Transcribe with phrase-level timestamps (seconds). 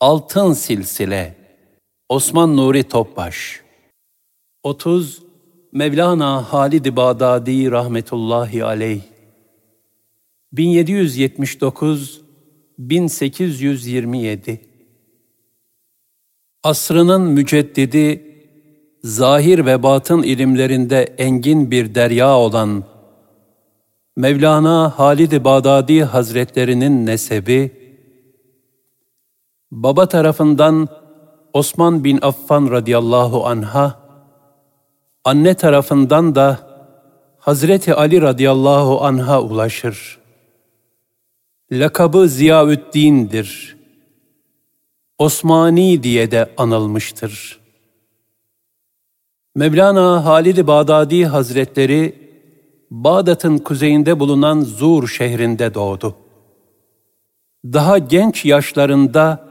[0.00, 1.34] Altın Silsile
[2.08, 3.60] Osman Nuri Topbaş.
[4.62, 5.22] 30
[5.72, 9.00] Mevlana Halid-i Bağdadi rahmetullahi aleyh.
[10.52, 12.20] 1779
[12.78, 14.60] 1827
[16.62, 18.24] Asrının müceddidi
[19.04, 22.84] zahir ve batın ilimlerinde engin bir derya olan
[24.16, 27.77] Mevlana Halid-i Bağdadi Hazretlerinin nesebi
[29.70, 30.88] baba tarafından
[31.52, 33.98] Osman bin Affan radıyallahu anha,
[35.24, 36.58] anne tarafından da
[37.38, 40.18] Hazreti Ali radıyallahu anha ulaşır.
[41.72, 43.78] Lakabı Ziyaüddin'dir.
[45.18, 47.58] Osmani diye de anılmıştır.
[49.54, 52.28] Mevlana Halid-i Bağdadi Hazretleri,
[52.90, 56.14] Bağdat'ın kuzeyinde bulunan Zur şehrinde doğdu.
[57.64, 59.47] Daha genç yaşlarında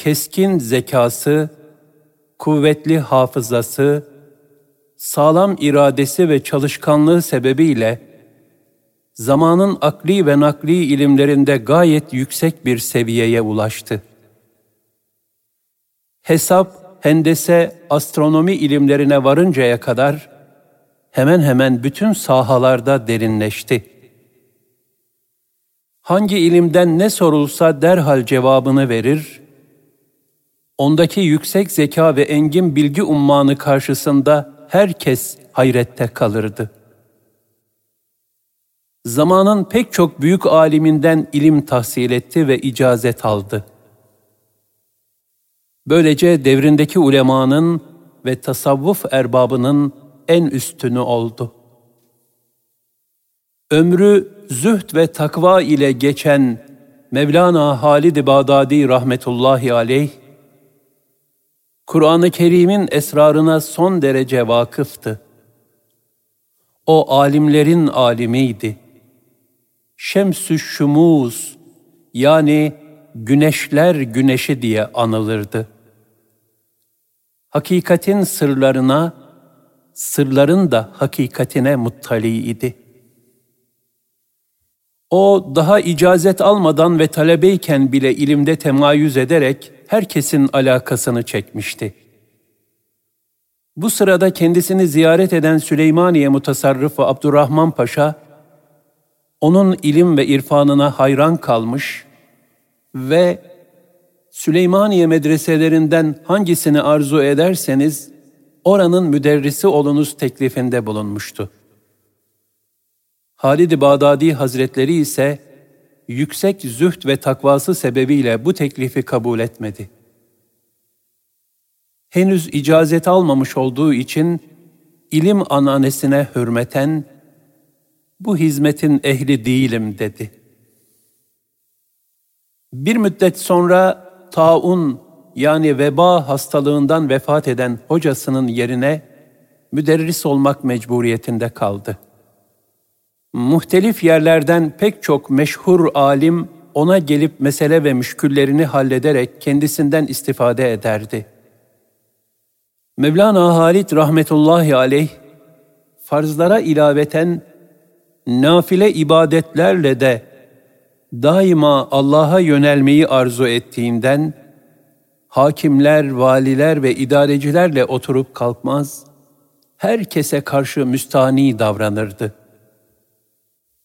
[0.00, 1.50] keskin zekası,
[2.38, 4.06] kuvvetli hafızası,
[4.96, 8.00] sağlam iradesi ve çalışkanlığı sebebiyle
[9.14, 14.02] zamanın akli ve nakli ilimlerinde gayet yüksek bir seviyeye ulaştı.
[16.22, 20.30] Hesap, hendese, astronomi ilimlerine varıncaya kadar
[21.10, 23.84] hemen hemen bütün sahalarda derinleşti.
[26.00, 29.49] Hangi ilimden ne sorulsa derhal cevabını verir,
[30.80, 36.70] ondaki yüksek zeka ve engin bilgi ummanı karşısında herkes hayrette kalırdı.
[39.04, 43.64] Zamanın pek çok büyük aliminden ilim tahsil etti ve icazet aldı.
[45.86, 47.80] Böylece devrindeki ulemanın
[48.24, 49.92] ve tasavvuf erbabının
[50.28, 51.52] en üstünü oldu.
[53.70, 56.58] Ömrü zühd ve takva ile geçen
[57.10, 60.10] Mevlana Halid-i Bağdadi rahmetullahi aleyh,
[61.90, 65.20] Kur'an-ı Kerim'in esrarına son derece vakıftı.
[66.86, 68.76] O alimlerin alimiydi.
[69.96, 71.58] Şemsü şumuz
[72.14, 72.72] yani
[73.14, 75.68] güneşler güneşi diye anılırdı.
[77.48, 79.12] Hakikatin sırlarına,
[79.94, 82.74] sırların da hakikatine muttali idi.
[85.10, 91.94] O daha icazet almadan ve talebeyken bile ilimde temayüz ederek herkesin alakasını çekmişti.
[93.76, 98.14] Bu sırada kendisini ziyaret eden Süleymaniye mutasarrıfı Abdurrahman Paşa,
[99.40, 102.04] onun ilim ve irfanına hayran kalmış
[102.94, 103.42] ve
[104.30, 108.10] Süleymaniye medreselerinden hangisini arzu ederseniz
[108.64, 111.50] oranın müderrisi olunuz teklifinde bulunmuştu.
[113.36, 115.38] Halid-i Bağdadi Hazretleri ise
[116.10, 119.90] yüksek zühd ve takvası sebebiyle bu teklifi kabul etmedi.
[122.10, 124.40] Henüz icazet almamış olduğu için
[125.10, 127.04] ilim ananesine hürmeten,
[128.20, 130.30] bu hizmetin ehli değilim dedi.
[132.72, 135.00] Bir müddet sonra taun
[135.36, 139.02] yani veba hastalığından vefat eden hocasının yerine
[139.72, 142.09] müderris olmak mecburiyetinde kaldı.''
[143.32, 151.26] Muhtelif yerlerden pek çok meşhur alim ona gelip mesele ve müşküllerini hallederek kendisinden istifade ederdi.
[152.98, 155.08] Mevlana Halit rahmetullahi aleyh,
[156.02, 157.42] farzlara ilaveten
[158.26, 160.22] nafile ibadetlerle de
[161.12, 164.34] daima Allah'a yönelmeyi arzu ettiğinden,
[165.28, 169.04] hakimler, valiler ve idarecilerle oturup kalkmaz,
[169.76, 172.39] herkese karşı müstani davranırdı.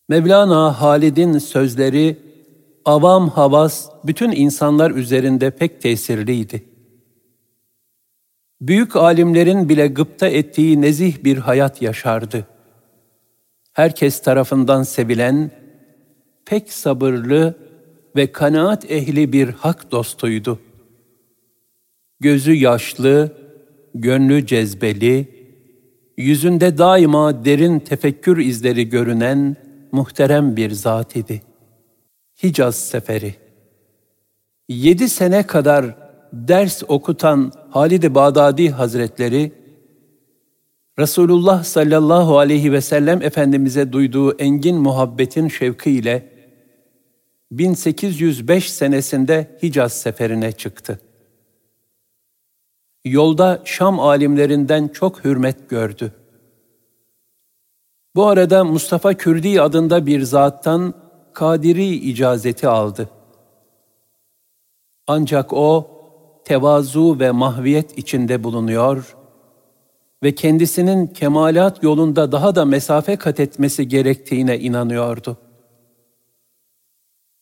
[0.09, 2.17] Mevlana Halid'in sözleri
[2.85, 6.63] avam havas bütün insanlar üzerinde pek tesirliydi.
[8.61, 12.47] Büyük alimlerin bile gıpta ettiği nezih bir hayat yaşardı.
[13.73, 15.51] Herkes tarafından sevilen,
[16.45, 17.55] pek sabırlı
[18.15, 20.59] ve kanaat ehli bir hak dostuydu.
[22.19, 23.37] Gözü yaşlı,
[23.95, 25.27] gönlü cezbeli,
[26.17, 29.64] yüzünde daima derin tefekkür izleri görünen,
[29.95, 31.41] muhterem bir zat idi.
[32.43, 33.35] Hicaz seferi.
[34.69, 35.85] Yedi sene kadar
[36.33, 39.51] ders okutan Halid-i Bağdadi Hazretleri,
[40.99, 46.29] Resulullah sallallahu aleyhi ve sellem Efendimiz'e duyduğu engin muhabbetin şevkiyle
[47.51, 50.99] 1805 senesinde Hicaz seferine çıktı.
[53.05, 56.11] Yolda Şam alimlerinden çok hürmet gördü.
[58.15, 60.93] Bu arada Mustafa Kürdi adında bir zattan
[61.33, 63.09] Kadiri icazeti aldı.
[65.07, 65.87] Ancak o
[66.45, 69.15] tevazu ve mahviyet içinde bulunuyor
[70.23, 75.37] ve kendisinin kemalat yolunda daha da mesafe kat etmesi gerektiğine inanıyordu.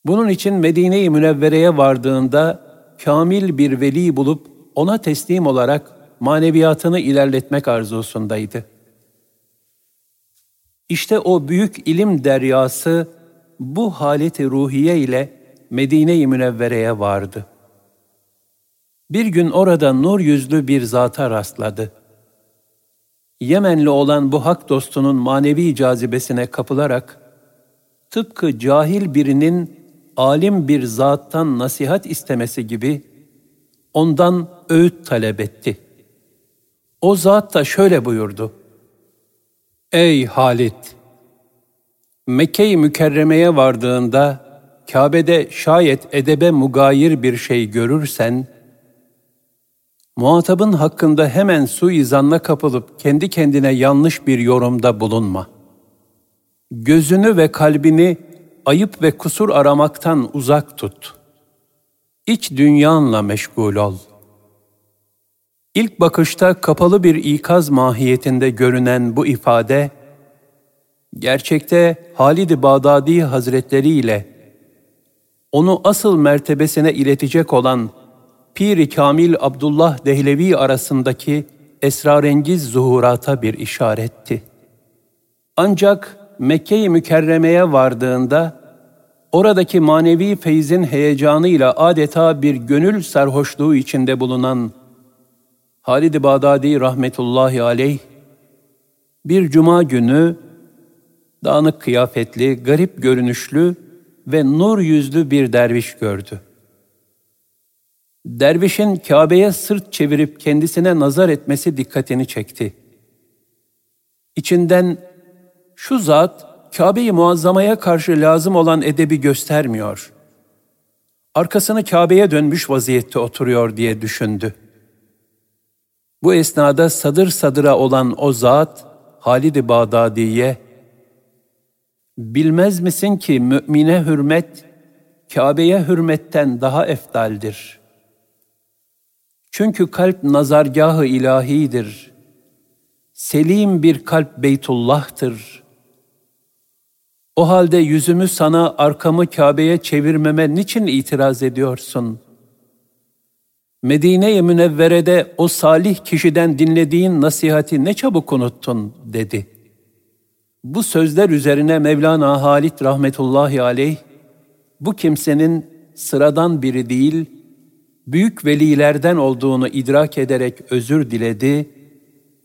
[0.06, 2.62] Bunun için Medine-i Münevvere'ye vardığında
[3.04, 8.73] kamil bir veli bulup ona teslim olarak maneviyatını ilerletmek arzusundaydı.
[10.94, 13.08] İşte o büyük ilim deryası
[13.60, 15.34] bu haleti ruhiye ile
[15.70, 17.46] Medine-i Münevvere'ye vardı.
[19.12, 21.92] Bir gün orada nur yüzlü bir zata rastladı.
[23.42, 27.18] Yemenli olan bu hak dostunun manevi cazibesine kapılarak,
[28.10, 29.80] tıpkı cahil birinin
[30.18, 33.02] alim bir zattan nasihat istemesi gibi,
[33.94, 35.78] ondan öğüt talep etti.
[37.02, 38.63] O zat da şöyle buyurdu.
[39.94, 40.96] Ey Halit!
[42.28, 44.46] Mekke-i Mükerreme'ye vardığında
[44.92, 48.48] Kabe'de şayet edebe mugayir bir şey görürsen,
[50.18, 55.48] muhatabın hakkında hemen suizanla kapılıp kendi kendine yanlış bir yorumda bulunma.
[56.72, 58.18] Gözünü ve kalbini
[58.66, 61.14] ayıp ve kusur aramaktan uzak tut.
[62.28, 63.98] İç dünyanla meşgul ol.
[65.76, 69.92] İlk bakışta kapalı bir ikaz mahiyetinde görünen bu ifade,
[71.20, 74.26] gerçekte Halid-i Bağdadi Hazretleri ile
[75.52, 77.90] onu asıl mertebesine iletecek olan
[78.56, 81.46] Pir-i Kamil Abdullah Dehlevi arasındaki
[81.82, 84.44] esrarengiz zuhurata bir işaretti.
[85.58, 88.60] Ancak Mekke-i Mükerreme'ye vardığında
[89.32, 94.72] oradaki manevi feyzin heyecanıyla adeta bir gönül sarhoşluğu içinde bulunan
[95.84, 98.00] Halid-i Bağdadi rahmetullahi aleyh
[99.26, 100.36] bir cuma günü
[101.44, 103.76] dağınık kıyafetli, garip görünüşlü
[104.28, 106.42] ve nur yüzlü bir derviş gördü.
[108.26, 112.74] Dervişin Kabe'ye sırt çevirip kendisine nazar etmesi dikkatini çekti.
[114.36, 114.98] İçinden
[115.76, 116.46] şu zat
[116.78, 120.14] Kabe-i Muazzama'ya karşı lazım olan edebi göstermiyor.
[121.36, 124.56] Arkasını Kabe'ye dönmüş vaziyette oturuyor diye düşündü.
[126.24, 128.86] Bu esnada sadır sadıra olan o zat
[129.20, 130.58] Halid-i Bağdadi'ye
[132.18, 134.66] Bilmez misin ki mümine hürmet
[135.34, 137.80] Kabe'ye hürmetten daha eftaldir.
[139.52, 142.12] Çünkü kalp nazargahı ilahidir.
[143.14, 145.64] Selim bir kalp Beytullah'tır.
[147.36, 152.20] O halde yüzümü sana arkamı Kabe'ye çevirmeme niçin itiraz ediyorsun?
[153.84, 159.48] Medine-i Münevvere'de o salih kişiden dinlediğin nasihati ne çabuk unuttun dedi.
[160.64, 163.98] Bu sözler üzerine Mevlana Halit rahmetullahi aleyh,
[164.82, 165.66] bu kimsenin
[165.96, 167.26] sıradan biri değil,
[168.08, 171.70] büyük velilerden olduğunu idrak ederek özür diledi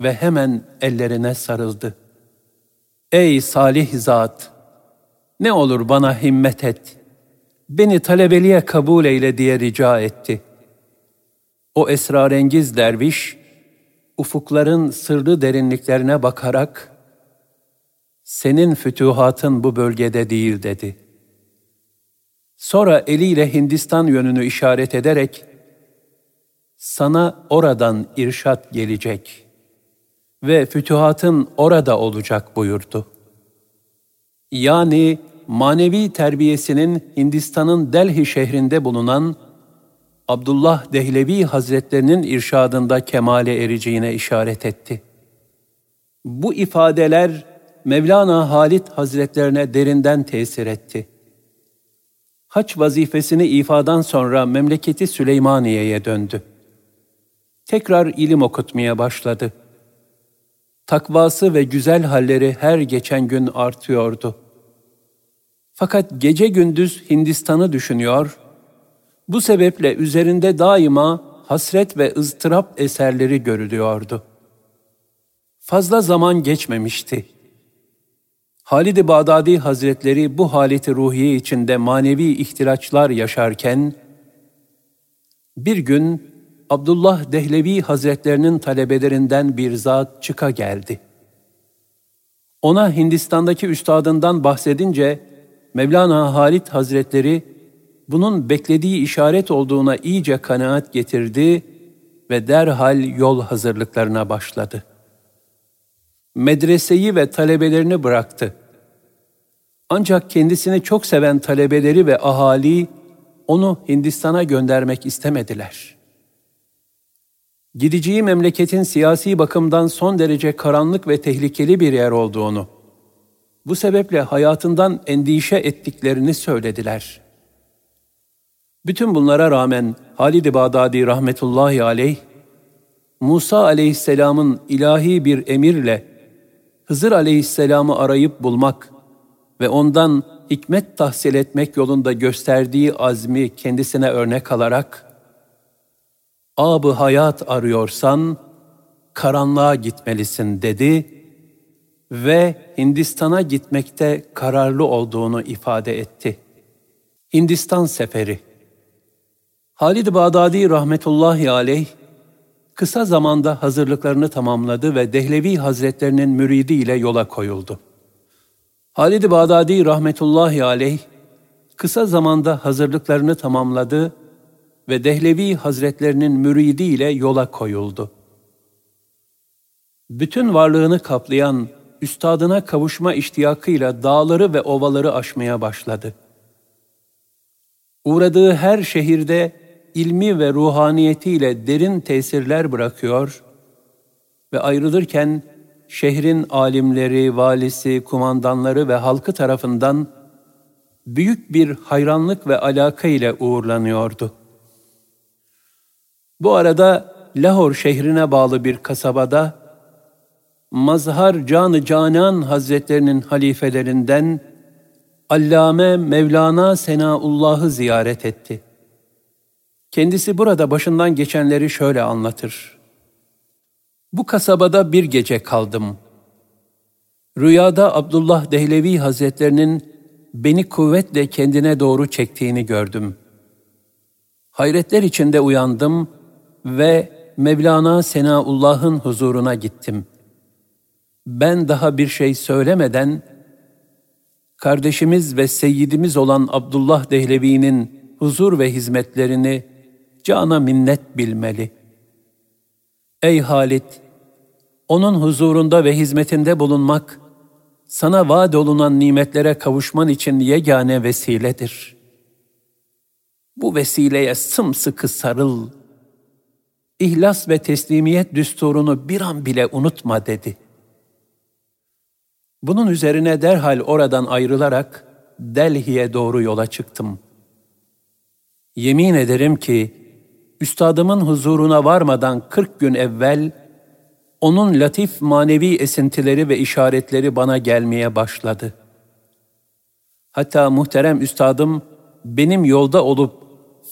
[0.03, 1.95] ve hemen ellerine sarıldı.
[3.13, 4.53] Ey salih zat!
[5.41, 6.97] Ne olur bana himmet et.
[7.69, 10.41] Beni talebeliğe kabul eyle diye rica etti.
[11.79, 13.37] O esrarengiz derviş,
[14.17, 16.93] ufukların sırlı derinliklerine bakarak,
[18.25, 20.97] senin fütühatın bu bölgede değil dedi.
[22.57, 25.45] Sonra eliyle Hindistan yönünü işaret ederek,
[26.77, 29.47] sana oradan irşat gelecek
[30.43, 33.07] ve fütühatın orada olacak buyurdu.
[34.53, 39.48] Yani manevi terbiyesinin Hindistan'ın Delhi şehrinde bulunan
[40.29, 45.03] Abdullah Dehlevi Hazretlerinin irşadında kemale ereceğine işaret etti.
[46.25, 47.45] Bu ifadeler
[47.85, 51.09] Mevlana Halit Hazretlerine derinden tesir etti.
[52.49, 56.43] Haç vazifesini ifadan sonra memleketi Süleymaniye'ye döndü.
[57.67, 59.53] Tekrar ilim okutmaya başladı.
[60.87, 64.35] Takvası ve güzel halleri her geçen gün artıyordu.
[65.73, 68.39] Fakat gece gündüz Hindistan'ı düşünüyor,
[69.29, 74.23] bu sebeple üzerinde daima hasret ve ızdırap eserleri görülüyordu.
[75.59, 77.27] Fazla zaman geçmemişti.
[78.63, 83.95] Halid-i Bağdadi Hazretleri bu haleti ruhiye içinde manevi ihtilaçlar yaşarken,
[85.57, 86.33] bir gün
[86.71, 91.01] Abdullah Dehlevi Hazretlerinin talebelerinden bir zat çıka geldi.
[92.63, 95.21] Ona Hindistan'daki üstadından bahsedince,
[95.75, 97.58] Mevlana Halit Hazretleri,
[98.09, 101.63] bunun beklediği işaret olduğuna iyice kanaat getirdi
[102.31, 104.85] ve derhal yol hazırlıklarına başladı.
[106.35, 108.55] Medreseyi ve talebelerini bıraktı.
[109.89, 112.87] Ancak kendisini çok seven talebeleri ve ahali
[113.47, 115.97] onu Hindistan'a göndermek istemediler.
[117.75, 122.67] Gideceği memleketin siyasi bakımdan son derece karanlık ve tehlikeli bir yer olduğunu,
[123.67, 127.28] bu sebeple hayatından endişe ettiklerini söylediler.
[128.89, 132.17] Bütün bunlara rağmen Halid-i Bağdadi rahmetullahi aleyh,
[133.21, 136.05] Musa aleyhisselamın ilahi bir emirle
[136.85, 138.93] Hızır aleyhisselamı arayıp bulmak
[139.61, 145.07] ve ondan hikmet tahsil etmek yolunda gösterdiği azmi kendisine örnek alarak,
[146.57, 148.37] Abı hayat arıyorsan,
[149.15, 151.23] karanlığa gitmelisin dedi
[152.13, 156.39] ve Hindistan'a gitmekte kararlı olduğunu ifade etti.
[157.35, 158.48] Hindistan Seferi
[159.79, 161.87] Halid Bağdadi rahmetullahi aleyh,
[162.75, 167.81] kısa zamanda hazırlıklarını tamamladı ve Dehlevi Hazretlerinin müridi ile yola koyuldu.
[168.93, 170.99] Halid-i Bağdadi rahmetullahi aleyh,
[171.77, 174.13] kısa zamanda hazırlıklarını tamamladı
[174.89, 178.11] ve Dehlevi Hazretlerinin müridi ile yola koyuldu.
[180.11, 181.69] Bütün varlığını kaplayan
[182.03, 186.15] üstadına kavuşma iştiyakıyla dağları ve ovaları aşmaya başladı.
[188.05, 193.43] Uğradığı her şehirde ilmi ve ruhaniyetiyle derin tesirler bırakıyor
[194.53, 195.43] ve ayrılırken
[195.89, 200.07] şehrin alimleri, valisi, kumandanları ve halkı tarafından
[201.07, 204.33] büyük bir hayranlık ve alaka ile uğurlanıyordu.
[206.41, 209.55] Bu arada Lahor şehrine bağlı bir kasabada
[210.71, 214.41] Mazhar Canı Canan Hazretlerinin halifelerinden
[215.31, 218.68] Allame Mevlana Senaullah'ı ziyaret etti.
[219.91, 222.79] Kendisi burada başından geçenleri şöyle anlatır.
[224.13, 225.97] Bu kasabada bir gece kaldım.
[227.39, 229.83] Rüyada Abdullah Dehlevi Hazretlerinin
[230.35, 233.17] beni kuvvetle kendine doğru çektiğini gördüm.
[234.51, 236.09] Hayretler içinde uyandım
[236.65, 240.07] ve Mevlana Senaullah'ın huzuruna gittim.
[241.27, 243.23] Ben daha bir şey söylemeden,
[244.57, 249.78] kardeşimiz ve seyyidimiz olan Abdullah Dehlevi'nin huzur ve hizmetlerini
[250.25, 251.71] cana minnet bilmeli.
[253.23, 254.01] Ey Halit!
[254.89, 257.21] Onun huzurunda ve hizmetinde bulunmak,
[257.87, 261.97] sana vaat olunan nimetlere kavuşman için yegane vesiledir.
[263.57, 265.69] Bu vesileye sımsıkı sarıl.
[267.01, 270.57] İhlas ve teslimiyet düsturunu bir an bile unutma dedi.
[272.63, 275.05] Bunun üzerine derhal oradan ayrılarak
[275.39, 277.19] Delhi'ye doğru yola çıktım.
[278.77, 279.95] Yemin ederim ki
[280.61, 283.53] üstadımın huzuruna varmadan 40 gün evvel
[284.41, 288.75] onun latif manevi esintileri ve işaretleri bana gelmeye başladı.
[290.33, 291.83] Hatta muhterem üstadım
[292.25, 293.43] benim yolda olup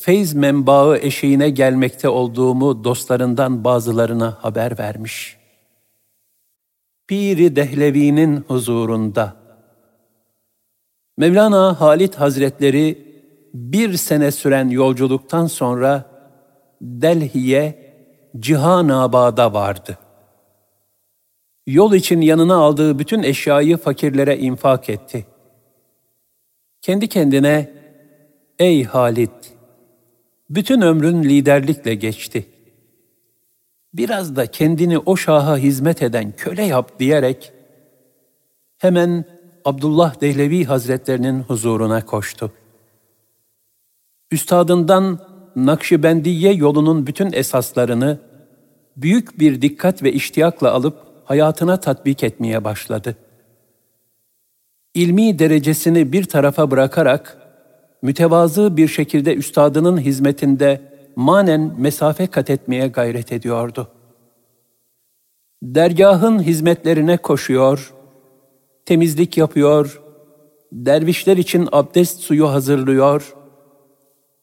[0.01, 5.37] feyz menbaı eşiğine gelmekte olduğumu dostlarından bazılarına haber vermiş.
[7.07, 9.37] Piri Dehlevi'nin huzurunda
[11.19, 13.07] Mevlana Halit Hazretleri
[13.55, 16.16] bir sene süren yolculuktan sonra
[16.87, 17.95] Delhi'ye
[18.39, 19.99] Cihanabad'a vardı.
[21.67, 25.27] Yol için yanına aldığı bütün eşyayı fakirlere infak etti.
[26.83, 27.71] Kendi kendine,
[28.59, 29.55] ''Ey Halit,
[30.51, 32.47] bütün ömrün liderlikle geçti.
[33.95, 37.53] Biraz da kendini o şaha hizmet eden köle yap.'' diyerek
[38.79, 39.25] hemen
[39.65, 42.53] Abdullah Dehlevi Hazretlerinin huzuruna koştu.
[44.31, 48.19] Üstadından Nakşibendiye yolunun bütün esaslarını
[48.97, 53.17] büyük bir dikkat ve iştiyakla alıp hayatına tatbik etmeye başladı.
[54.95, 57.39] İlmi derecesini bir tarafa bırakarak
[58.03, 60.81] mütevazı bir şekilde üstadının hizmetinde
[61.17, 63.89] manen mesafe kat etmeye gayret ediyordu.
[65.63, 67.95] Dergahın hizmetlerine koşuyor,
[68.85, 70.03] temizlik yapıyor,
[70.73, 73.35] dervişler için abdest suyu hazırlıyor,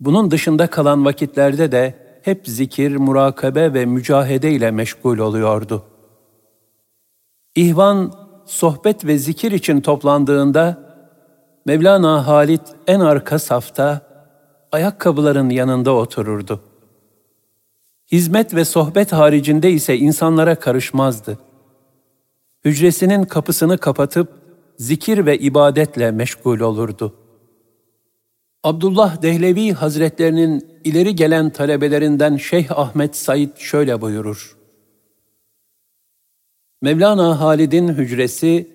[0.06, 5.84] bunun dışında kalan vakitlerde de hep zikir, murakabe ve mücahede ile meşgul oluyordu.
[7.56, 8.14] İhvan,
[8.46, 10.94] sohbet ve zikir için toplandığında,
[11.66, 14.02] Mevlana Halit en arka safta,
[14.72, 16.60] ayakkabıların yanında otururdu.
[18.12, 21.38] Hizmet ve sohbet haricinde ise insanlara karışmazdı.
[22.66, 24.30] Hücresinin kapısını kapatıp
[24.78, 27.23] zikir ve ibadetle meşgul olurdu.''
[28.64, 34.58] Abdullah Dehlevi Hazretlerinin ileri gelen talebelerinden Şeyh Ahmet Said şöyle buyurur.
[36.82, 38.68] Mevlana Halid'in hücresi,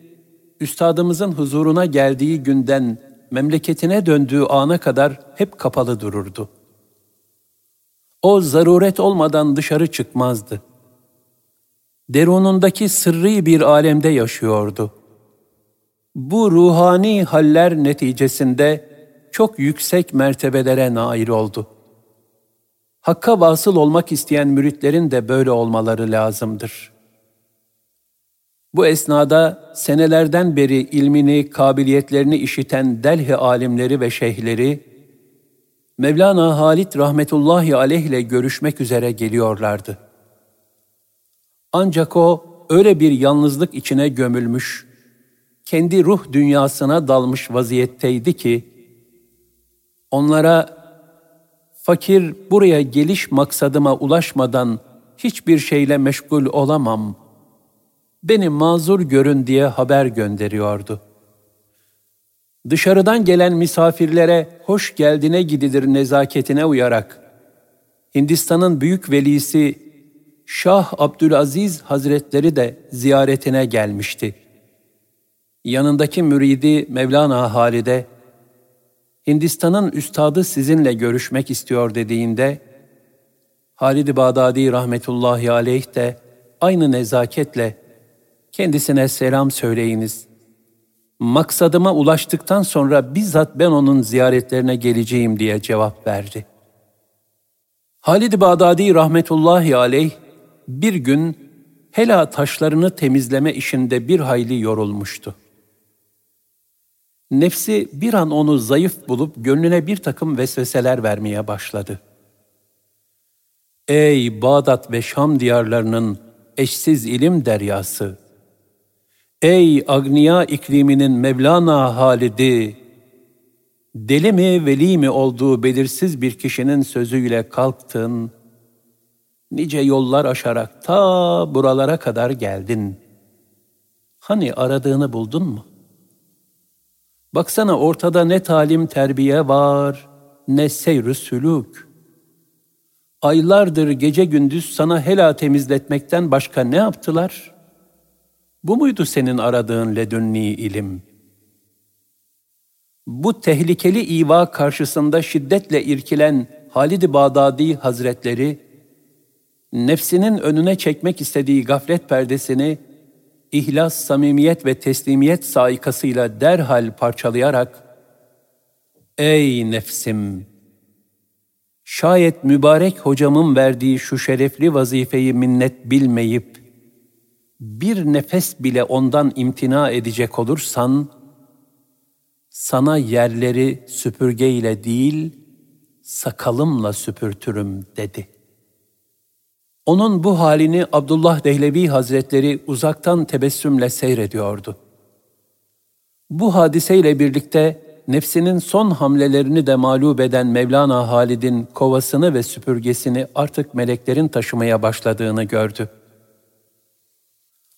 [0.61, 2.99] üstadımızın huzuruna geldiği günden
[3.30, 6.49] memleketine döndüğü ana kadar hep kapalı dururdu.
[8.23, 10.62] O zaruret olmadan dışarı çıkmazdı.
[12.09, 14.92] Derunundaki sırrı bir alemde yaşıyordu.
[16.14, 18.88] Bu ruhani haller neticesinde
[19.32, 21.66] çok yüksek mertebelere nail oldu.
[23.00, 26.92] Hakka vasıl olmak isteyen müritlerin de böyle olmaları lazımdır.
[28.75, 34.88] Bu esnada senelerden beri ilmini, kabiliyetlerini işiten Delhi alimleri ve şeyhleri,
[35.99, 39.99] Mevlana Halit rahmetullahi aleyh ile görüşmek üzere geliyorlardı.
[41.73, 44.87] Ancak o öyle bir yalnızlık içine gömülmüş,
[45.64, 48.77] kendi ruh dünyasına dalmış vaziyetteydi ki,
[50.10, 50.78] onlara
[51.82, 54.80] fakir buraya geliş maksadıma ulaşmadan
[55.18, 57.16] hiçbir şeyle meşgul olamam,
[58.22, 61.00] beni mazur görün diye haber gönderiyordu.
[62.70, 67.20] Dışarıdan gelen misafirlere hoş geldine gidilir nezaketine uyarak,
[68.14, 69.88] Hindistan'ın büyük velisi
[70.46, 74.34] Şah Abdülaziz Hazretleri de ziyaretine gelmişti.
[75.64, 78.06] Yanındaki müridi Mevlana Halide,
[79.28, 82.61] Hindistan'ın üstadı sizinle görüşmek istiyor dediğinde,
[83.75, 86.16] Halid-i Bağdadi rahmetullahi aleyh de
[86.61, 87.76] aynı nezaketle
[88.52, 90.26] kendisine selam söyleyiniz.
[91.18, 96.47] Maksadıma ulaştıktan sonra bizzat ben onun ziyaretlerine geleceğim diye cevap verdi.
[98.00, 100.11] Halid-i Bağdadi rahmetullahi aleyh
[100.68, 101.49] bir gün
[101.90, 105.35] Hela taşlarını temizleme işinde bir hayli yorulmuştu.
[107.30, 112.00] Nefsi bir an onu zayıf bulup gönlüne bir takım vesveseler vermeye başladı.
[113.88, 116.18] Ey Bağdat ve Şam diyarlarının
[116.56, 118.18] eşsiz ilim deryası!
[119.42, 122.76] Ey agniya ikliminin Mevlana Halidi!
[123.94, 128.30] Deli mi veli mi olduğu belirsiz bir kişinin sözüyle kalktın,
[129.50, 132.97] nice yollar aşarak ta buralara kadar geldin.
[134.19, 135.67] Hani aradığını buldun mu?
[137.34, 140.08] Baksana ortada ne talim terbiye var,
[140.49, 141.88] ne seyr sülük.
[143.23, 147.54] Aylardır gece gündüz sana hela temizletmekten başka ne yaptılar?
[148.64, 151.02] Bu muydu senin aradığın ledünni ilim?
[153.06, 158.58] Bu tehlikeli iva karşısında şiddetle irkilen Halid-i Bağdadi Hazretleri,
[159.73, 162.78] nefsinin önüne çekmek istediği gaflet perdesini
[163.52, 167.84] ihlas, samimiyet ve teslimiyet saikasıyla derhal parçalayarak
[169.19, 170.47] Ey nefsim!
[171.84, 176.58] Şayet mübarek hocamın verdiği şu şerefli vazifeyi minnet bilmeyip
[177.61, 181.11] bir nefes bile ondan imtina edecek olursan,
[182.50, 185.37] sana yerleri süpürgeyle değil,
[186.02, 188.37] sakalımla süpürtürüm dedi.''
[189.88, 194.76] Onun bu halini Abdullah Dehlevi Hazretleri uzaktan tebessümle seyrediyordu.
[196.30, 203.74] Bu hadiseyle birlikte nefsinin son hamlelerini de mağlup eden Mevlana Halid'in kovasını ve süpürgesini artık
[203.74, 205.88] meleklerin taşımaya başladığını gördü.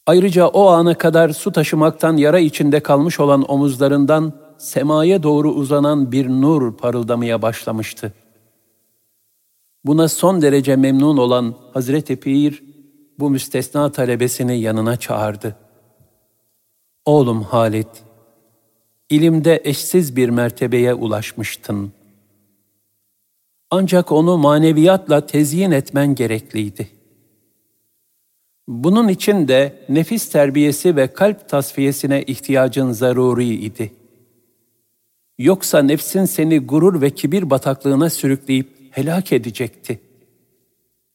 [0.07, 6.29] Ayrıca o ana kadar su taşımaktan yara içinde kalmış olan omuzlarından semaya doğru uzanan bir
[6.29, 8.13] nur parıldamaya başlamıştı.
[9.85, 12.63] Buna son derece memnun olan Hazreti Pir
[13.19, 15.57] bu müstesna talebesini yanına çağırdı.
[17.05, 17.89] Oğlum Halit,
[19.11, 21.93] ilimde eşsiz bir mertebeye ulaşmıştın.
[23.71, 26.89] Ancak onu maneviyatla tezyin etmen gerekliydi.
[28.69, 33.93] Bunun için de nefis terbiyesi ve kalp tasfiyesine ihtiyacın zaruri idi.
[35.39, 40.01] Yoksa nefsin seni gurur ve kibir bataklığına sürükleyip helak edecekti.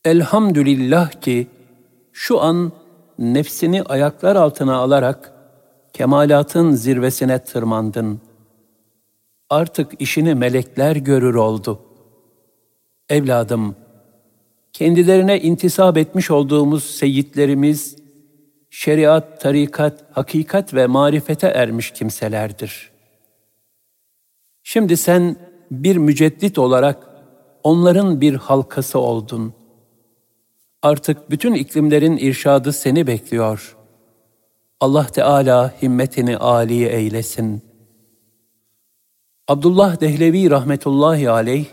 [0.06, 1.48] Elhamdülillah ki
[2.14, 2.72] şu an
[3.20, 5.34] nefsini ayaklar altına alarak
[5.94, 8.22] kemalatın zirvesine tırmandın.
[9.50, 11.80] Artık işini melekler görür oldu.
[13.10, 13.76] Evladım,
[14.74, 17.96] kendilerine intisap etmiş olduğumuz seyitlerimiz,
[18.70, 22.92] şeriat, tarikat, hakikat ve marifete ermiş kimselerdir.
[24.64, 25.36] Şimdi sen
[25.72, 27.15] bir müceddit olarak
[27.66, 29.54] onların bir halkası oldun.
[30.82, 33.78] Artık bütün iklimlerin irşadı seni bekliyor.
[34.80, 37.62] Allah Teala himmetini âli eylesin.
[39.48, 41.66] Abdullah Dehlevi rahmetullahi aleyh,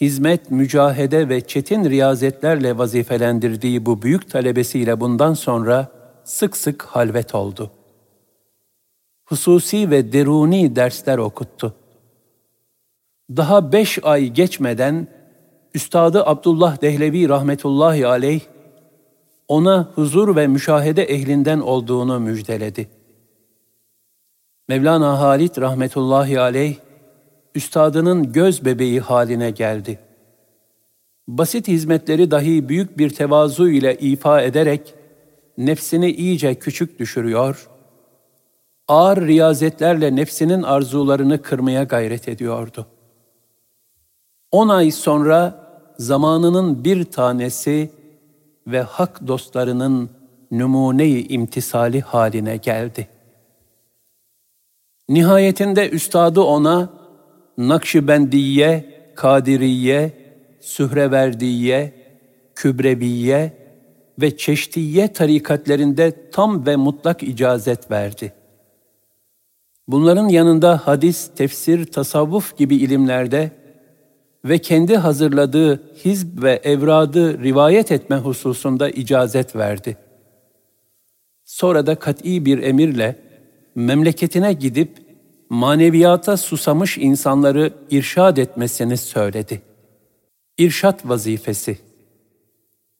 [0.00, 5.88] hizmet, mücahede ve çetin riyazetlerle vazifelendirdiği bu büyük talebesiyle bundan sonra
[6.24, 7.70] sık sık halvet oldu.
[9.24, 11.81] hususi ve deruni dersler okuttu.
[13.36, 15.06] Daha beş ay geçmeden
[15.74, 18.40] Üstadı Abdullah Dehlevi rahmetullahi aleyh
[19.48, 22.88] ona huzur ve müşahede ehlinden olduğunu müjdeledi.
[24.68, 26.76] Mevlana Halit rahmetullahi aleyh
[27.54, 29.98] üstadının göz bebeği haline geldi.
[31.28, 34.94] Basit hizmetleri dahi büyük bir tevazu ile ifa ederek
[35.58, 37.68] nefsini iyice küçük düşürüyor,
[38.88, 42.86] ağır riyazetlerle nefsinin arzularını kırmaya gayret ediyordu.
[44.52, 45.66] On ay sonra
[45.98, 47.90] zamanının bir tanesi
[48.66, 50.10] ve hak dostlarının
[50.50, 53.08] numune-i imtisali haline geldi.
[55.08, 56.90] Nihayetinde üstadı ona
[57.58, 60.12] Nakşibendiye, Kadiriye,
[60.60, 61.94] Sühreverdiye,
[62.54, 63.52] Kübreviye
[64.20, 68.32] ve Çeştiye tarikatlerinde tam ve mutlak icazet verdi.
[69.88, 73.61] Bunların yanında hadis, tefsir, tasavvuf gibi ilimlerde
[74.44, 79.96] ve kendi hazırladığı hizb ve evradı rivayet etme hususunda icazet verdi.
[81.44, 83.18] Sonra da kat'i bir emirle
[83.74, 84.98] memleketine gidip
[85.50, 89.62] maneviyata susamış insanları irşad etmesini söyledi.
[90.58, 91.78] İrşat vazifesi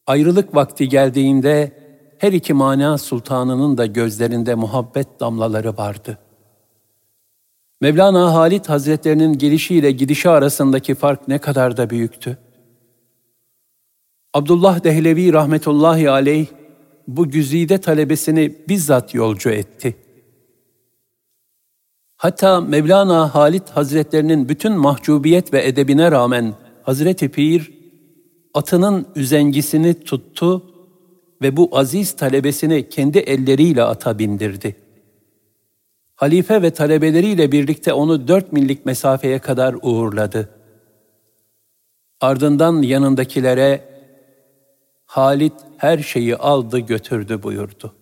[0.07, 1.71] Ayrılık vakti geldiğinde
[2.17, 6.17] her iki mana sultanının da gözlerinde muhabbet damlaları vardı.
[7.83, 12.37] Mevlana Halit Hazretlerinin gelişiyle gidişi arasındaki fark ne kadar da büyüktü.
[14.33, 16.47] Abdullah Dehlevi rahmetullahi aleyh
[17.07, 19.95] bu güzide talebesini bizzat yolcu etti.
[22.17, 27.73] Hatta Mevlana Halit Hazretlerinin bütün mahcubiyet ve edebine rağmen Hazreti Pir
[28.53, 30.63] atının üzengisini tuttu
[31.41, 34.82] ve bu aziz talebesini kendi elleriyle ata bindirdi.
[36.15, 40.49] Halife ve talebeleriyle birlikte onu dört millik mesafeye kadar uğurladı.
[42.21, 43.93] Ardından yanındakilere
[45.05, 47.93] Halit her şeyi aldı götürdü buyurdu.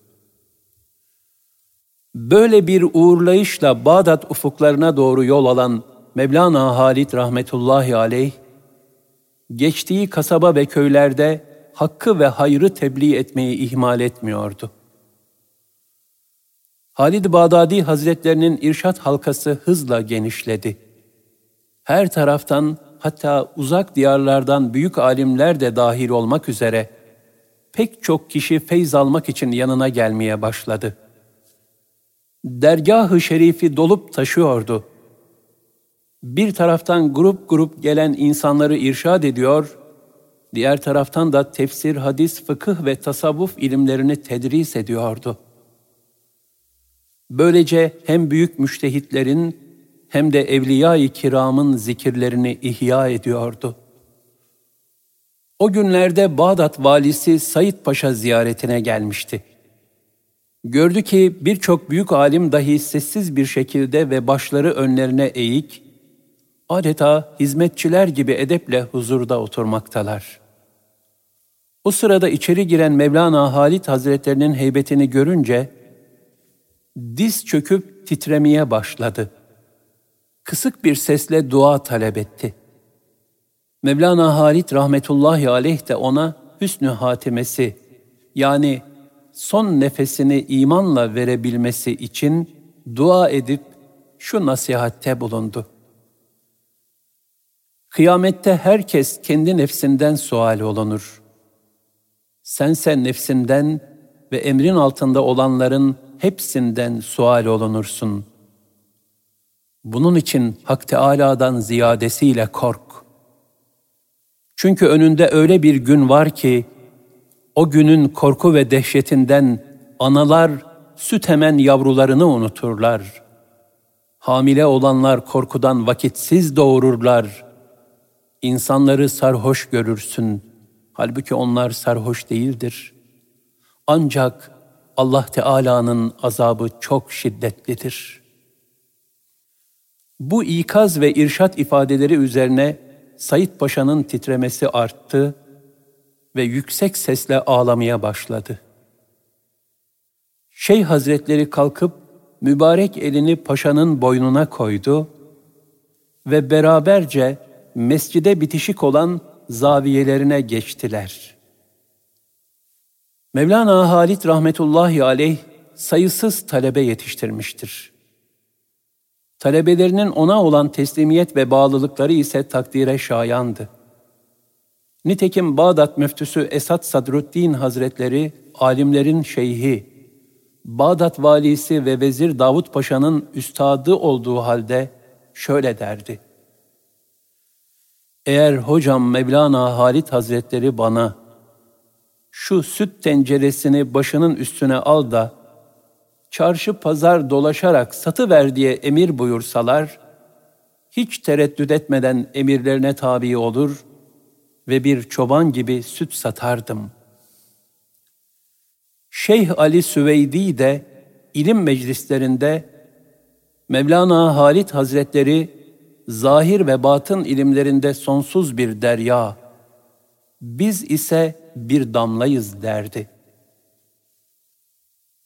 [2.16, 5.84] Böyle bir uğurlayışla Bağdat ufuklarına doğru yol alan
[6.16, 8.32] Mevlana Halit rahmetullahi aleyh,
[9.56, 14.72] geçtiği kasaba ve köylerde hakkı ve hayrı tebliğ etmeyi ihmal etmiyordu.
[16.94, 20.78] Halid Bağdadi Hazretlerinin irşat halkası hızla genişledi.
[21.84, 26.90] Her taraftan hatta uzak diyarlardan büyük alimler de dahil olmak üzere
[27.74, 30.98] pek çok kişi feyz almak için yanına gelmeye başladı.
[32.46, 34.84] Dergah-ı şerifi dolup taşıyordu.
[36.24, 39.78] Bir taraftan grup grup gelen insanları irşad ediyor,
[40.56, 45.51] diğer taraftan da tefsir, hadis, fıkıh ve tasavvuf ilimlerini tedris ediyordu.''
[47.32, 49.60] Böylece hem büyük müştehitlerin
[50.10, 53.76] hem de evliya-i kiramın zikirlerini ihya ediyordu.
[55.60, 59.44] O günlerde Bağdat valisi Said Paşa ziyaretine gelmişti.
[60.64, 65.84] Gördü ki birçok büyük alim dahi sessiz bir şekilde ve başları önlerine eğik,
[66.70, 70.40] adeta hizmetçiler gibi edeple huzurda oturmaktalar.
[71.84, 75.81] O sırada içeri giren Mevlana Halit Hazretlerinin heybetini görünce,
[76.98, 79.32] diz çöküp titremeye başladı.
[80.44, 82.56] Kısık bir sesle dua talep etti.
[83.84, 87.78] Mevlana Halit rahmetullahi aleyh de ona hüsnü hatimesi
[88.36, 88.82] yani
[89.34, 92.50] son nefesini imanla verebilmesi için
[92.96, 93.62] dua edip
[94.20, 95.68] şu nasihatte bulundu.
[97.90, 101.22] Kıyamette herkes kendi nefsinden sual olunur.
[102.44, 103.80] Sense nefsinden
[104.32, 108.26] ve emrin altında olanların hepsinden sual olunursun.
[109.84, 112.82] Bunun için Hak Teâlâ'dan ziyadesiyle kork.
[114.56, 116.66] Çünkü önünde öyle bir gün var ki,
[117.56, 119.64] o günün korku ve dehşetinden
[120.00, 120.52] analar
[120.96, 123.24] süt hemen yavrularını unuturlar.
[124.20, 127.46] Hamile olanlar korkudan vakitsiz doğururlar.
[128.42, 130.42] İnsanları sarhoş görürsün.
[130.94, 132.94] Halbuki onlar sarhoş değildir.
[133.88, 134.61] Ancak
[135.02, 138.22] Allah Teala'nın azabı çok şiddetlidir.
[140.20, 142.78] Bu ikaz ve irşat ifadeleri üzerine
[143.18, 145.36] Said Paşa'nın titremesi arttı
[146.36, 148.60] ve yüksek sesle ağlamaya başladı.
[150.50, 151.94] Şeyh Hazretleri kalkıp
[152.42, 155.08] mübarek elini paşanın boynuna koydu
[156.28, 157.38] ve beraberce
[157.76, 161.41] mescide bitişik olan zaviyelerine geçtiler.''
[163.34, 165.38] Mevlana Halit rahmetullahi aleyh
[165.76, 167.92] sayısız talebe yetiştirmiştir.
[169.40, 173.70] Talebelerinin ona olan teslimiyet ve bağlılıkları ise takdire şayandı.
[175.06, 179.92] Nitekim Bağdat müftüsü Esad Sadruddin Hazretleri, alimlerin şeyhi,
[180.66, 184.90] Bağdat valisi ve vezir Davut Paşa'nın üstadı olduğu halde
[185.34, 186.20] şöyle derdi.
[188.26, 191.21] Eğer hocam Mevlana Halit Hazretleri bana
[192.32, 195.34] şu süt tenceresini başının üstüne al da
[196.32, 200.00] çarşı pazar dolaşarak satı ver diye emir buyursalar,
[200.92, 203.86] hiç tereddüt etmeden emirlerine tabi olur
[204.68, 206.92] ve bir çoban gibi süt satardım.
[209.10, 210.86] Şeyh Ali Süveydi de
[211.34, 212.70] ilim meclislerinde
[213.70, 215.50] Mevlana Halit Hazretleri
[216.08, 219.38] zahir ve batın ilimlerinde sonsuz bir derya,
[220.42, 223.10] biz ise bir damlayız derdi.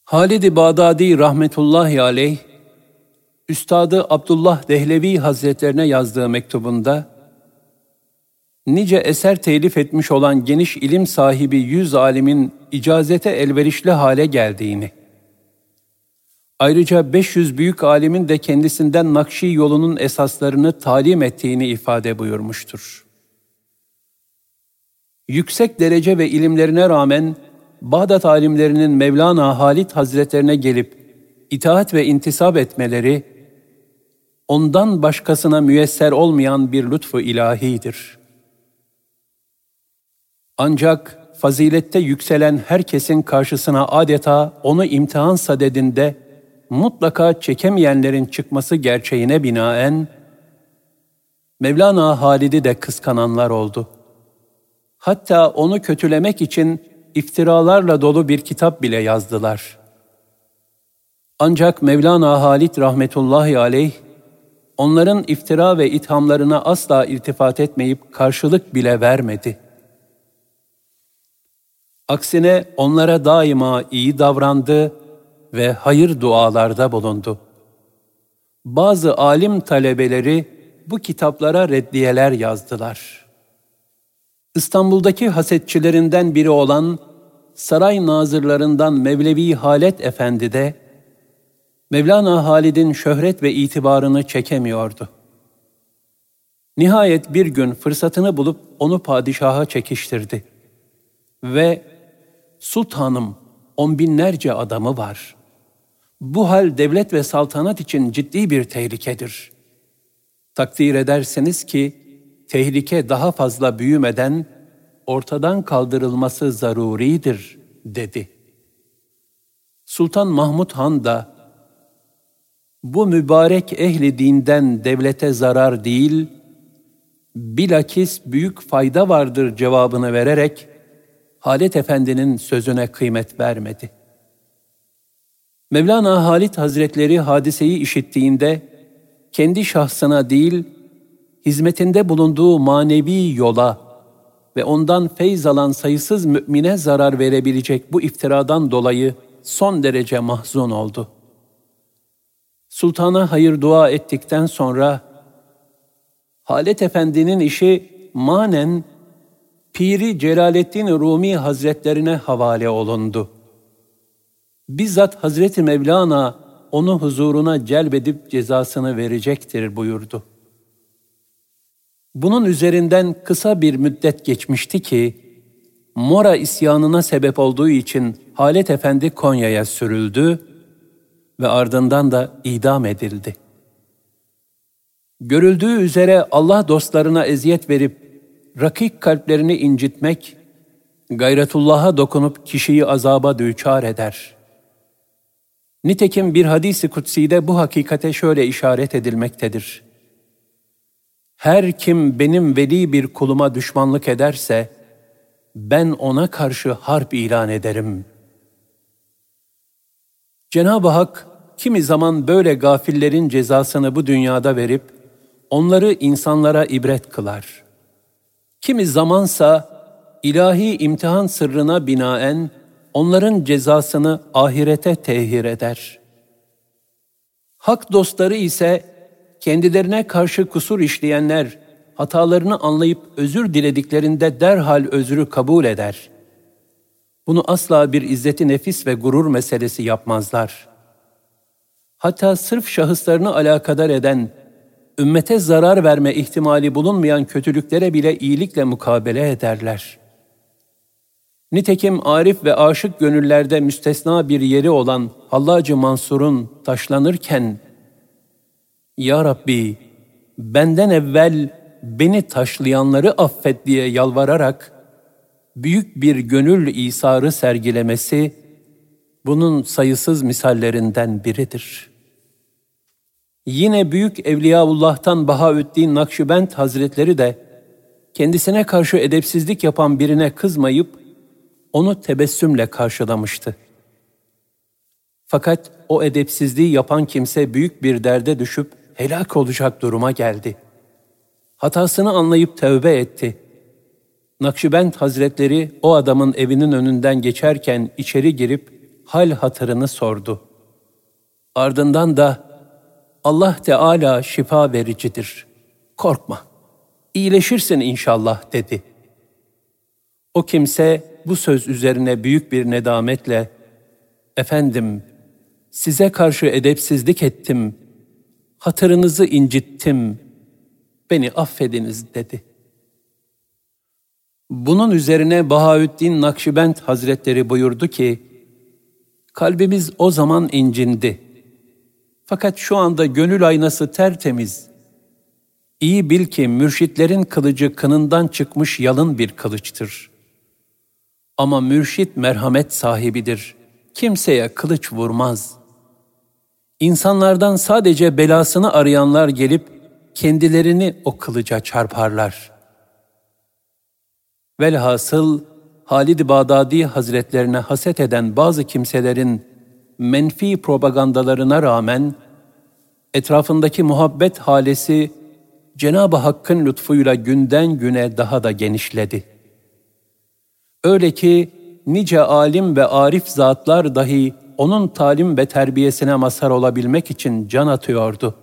[0.06, 2.38] Halid-i Bağdadi rahmetullahi aleyh,
[3.50, 7.08] Üstadı Abdullah Dehlevi Hazretlerine yazdığı mektubunda,
[8.68, 14.92] nice eser telif etmiş olan geniş ilim sahibi yüz alimin icazete elverişli hale geldiğini,
[16.60, 23.05] ayrıca 500 büyük alimin de kendisinden Nakşi yolunun esaslarını talim ettiğini ifade buyurmuştur.
[25.28, 27.36] Yüksek derece ve ilimlerine rağmen
[27.82, 30.98] Bağdat alimlerinin Mevlana Halit Hazretlerine gelip
[31.50, 33.24] itaat ve intisap etmeleri,
[34.48, 38.18] ondan başkasına müyesser olmayan bir lütfu ilahidir.
[40.58, 46.16] Ancak fazilette yükselen herkesin karşısına adeta onu imtihan sadedinde
[46.70, 50.08] mutlaka çekemeyenlerin çıkması gerçeğine binaen,
[51.60, 53.90] Mevlana Halid'i de kıskananlar oldu.
[55.06, 56.82] Hatta onu kötülemek için
[57.16, 59.78] iftiralarla dolu bir kitap bile yazdılar.
[61.40, 63.92] Ancak Mevlana Halit rahmetullahi aleyh,
[64.78, 69.58] onların iftira ve ithamlarına asla iltifat etmeyip karşılık bile vermedi.
[72.08, 74.92] Aksine onlara daima iyi davrandı
[75.54, 77.38] ve hayır dualarda bulundu.
[78.66, 80.46] Bazı alim talebeleri
[80.88, 83.25] bu kitaplara reddiyeler yazdılar.
[84.56, 87.00] İstanbul'daki hasetçilerinden biri olan
[87.54, 90.74] saray nazırlarından Mevlevi Halet Efendi de
[91.92, 95.10] Mevlana Halid'in şöhret ve itibarını çekemiyordu.
[96.78, 100.44] Nihayet bir gün fırsatını bulup onu padişaha çekiştirdi.
[101.44, 101.84] Ve
[102.60, 103.36] sultanım
[103.78, 105.36] on binlerce adamı var.
[106.22, 109.52] Bu hal devlet ve saltanat için ciddi bir tehlikedir.
[110.56, 112.05] Takdir ederseniz ki
[112.50, 114.46] tehlike daha fazla büyümeden
[115.06, 118.30] ortadan kaldırılması zaruridir dedi.
[119.86, 121.36] Sultan Mahmud Han da
[122.84, 126.28] bu mübarek ehli dinden devlete zarar değil,
[127.36, 130.68] bilakis büyük fayda vardır cevabını vererek
[131.40, 133.92] Halit Efendi'nin sözüne kıymet vermedi.
[135.72, 138.62] Mevlana Halit Hazretleri hadiseyi işittiğinde
[139.32, 140.64] kendi şahsına değil,
[141.46, 143.78] hizmetinde bulunduğu manevi yola
[144.56, 151.08] ve ondan feyz alan sayısız mümine zarar verebilecek bu iftiradan dolayı son derece mahzun oldu.
[152.70, 155.02] Sultana hayır dua ettikten sonra
[156.44, 158.84] Halet Efendi'nin işi manen
[159.74, 163.30] Piri Celaleddin Rumi Hazretlerine havale olundu.
[164.70, 166.36] Bizzat Hazreti Mevlana
[166.72, 170.24] onu huzuruna celbedip cezasını verecektir buyurdu.
[172.16, 175.26] Bunun üzerinden kısa bir müddet geçmişti ki,
[175.96, 180.40] Mora isyanına sebep olduğu için Halet Efendi Konya'ya sürüldü
[181.40, 183.36] ve ardından da idam edildi.
[185.22, 188.22] Görüldüğü üzere Allah dostlarına eziyet verip
[188.62, 190.38] rakik kalplerini incitmek,
[191.10, 194.36] gayretullah'a dokunup kişiyi azaba düçar eder.
[195.84, 199.85] Nitekim bir hadisi kutsi'de bu hakikate şöyle işaret edilmektedir.
[201.38, 204.70] Her kim benim veli bir kuluma düşmanlık ederse,
[205.56, 208.06] ben ona karşı harp ilan ederim.
[210.50, 214.82] Cenab-ı Hak kimi zaman böyle gafillerin cezasını bu dünyada verip,
[215.50, 217.64] onları insanlara ibret kılar.
[218.62, 219.70] Kimi zamansa
[220.24, 222.50] ilahi imtihan sırrına binaen
[222.94, 226.00] onların cezasını ahirete tehir eder.
[227.58, 228.95] Hak dostları ise
[229.46, 231.58] kendilerine karşı kusur işleyenler
[231.96, 236.10] hatalarını anlayıp özür dilediklerinde derhal özrü kabul eder.
[237.28, 240.68] Bunu asla bir izzeti nefis ve gurur meselesi yapmazlar.
[241.98, 244.30] Hatta sırf şahıslarını alakadar eden,
[245.00, 249.98] ümmete zarar verme ihtimali bulunmayan kötülüklere bile iyilikle mukabele ederler.
[251.52, 257.65] Nitekim arif ve aşık gönüllerde müstesna bir yeri olan Hallacı Mansur'un taşlanırken,
[258.98, 259.78] Ya Rabbi,
[260.38, 261.50] benden evvel
[261.84, 264.72] beni taşlayanları affet diye yalvararak,
[265.56, 268.34] büyük bir gönül isarı sergilemesi,
[269.26, 271.90] bunun sayısız misallerinden biridir.
[273.46, 277.38] Yine büyük Evliyaullah'tan Bahaüddin Nakşibend Hazretleri de,
[278.14, 281.00] kendisine karşı edepsizlik yapan birine kızmayıp,
[281.74, 283.56] onu tebessümle karşılamıştı.
[285.26, 290.58] Fakat o edepsizliği yapan kimse büyük bir derde düşüp helak olacak duruma geldi.
[291.58, 293.38] Hatasını anlayıp tövbe etti.
[294.42, 300.42] Nakşibend Hazretleri o adamın evinin önünden geçerken içeri girip hal hatırını sordu.
[301.56, 302.44] Ardından da
[303.24, 305.48] Allah Teala şifa vericidir.
[305.98, 306.42] Korkma.
[307.14, 308.84] İyileşirsin inşallah dedi.
[310.34, 313.56] O kimse bu söz üzerine büyük bir nedametle
[314.38, 315.04] Efendim,
[315.72, 317.76] size karşı edepsizlik ettim,
[318.66, 320.20] hatırınızı incittim,
[321.10, 322.44] beni affediniz dedi.
[324.50, 328.24] Bunun üzerine Bahaüddin Nakşibend Hazretleri buyurdu ki,
[329.34, 331.22] kalbimiz o zaman incindi.
[332.26, 334.68] Fakat şu anda gönül aynası tertemiz.
[335.80, 340.10] İyi bil ki mürşitlerin kılıcı kınından çıkmış yalın bir kılıçtır.
[341.38, 343.56] Ama mürşit merhamet sahibidir.
[343.94, 345.65] Kimseye kılıç vurmaz.
[346.80, 349.68] İnsanlardan sadece belasını arayanlar gelip
[350.14, 352.52] kendilerini o kılıca çarparlar.
[354.60, 355.42] Velhasıl
[355.86, 359.46] Halid Bağdadi Hazretlerine haset eden bazı kimselerin
[359.98, 362.16] menfi propagandalarına rağmen
[363.14, 365.12] etrafındaki muhabbet halesi
[365.78, 369.24] Cenab-ı Hakk'ın lütfuyla günden güne daha da genişledi.
[370.84, 371.52] Öyle ki
[371.88, 378.36] nice alim ve arif zatlar dahi onun talim ve terbiyesine mazhar olabilmek için can atıyordu.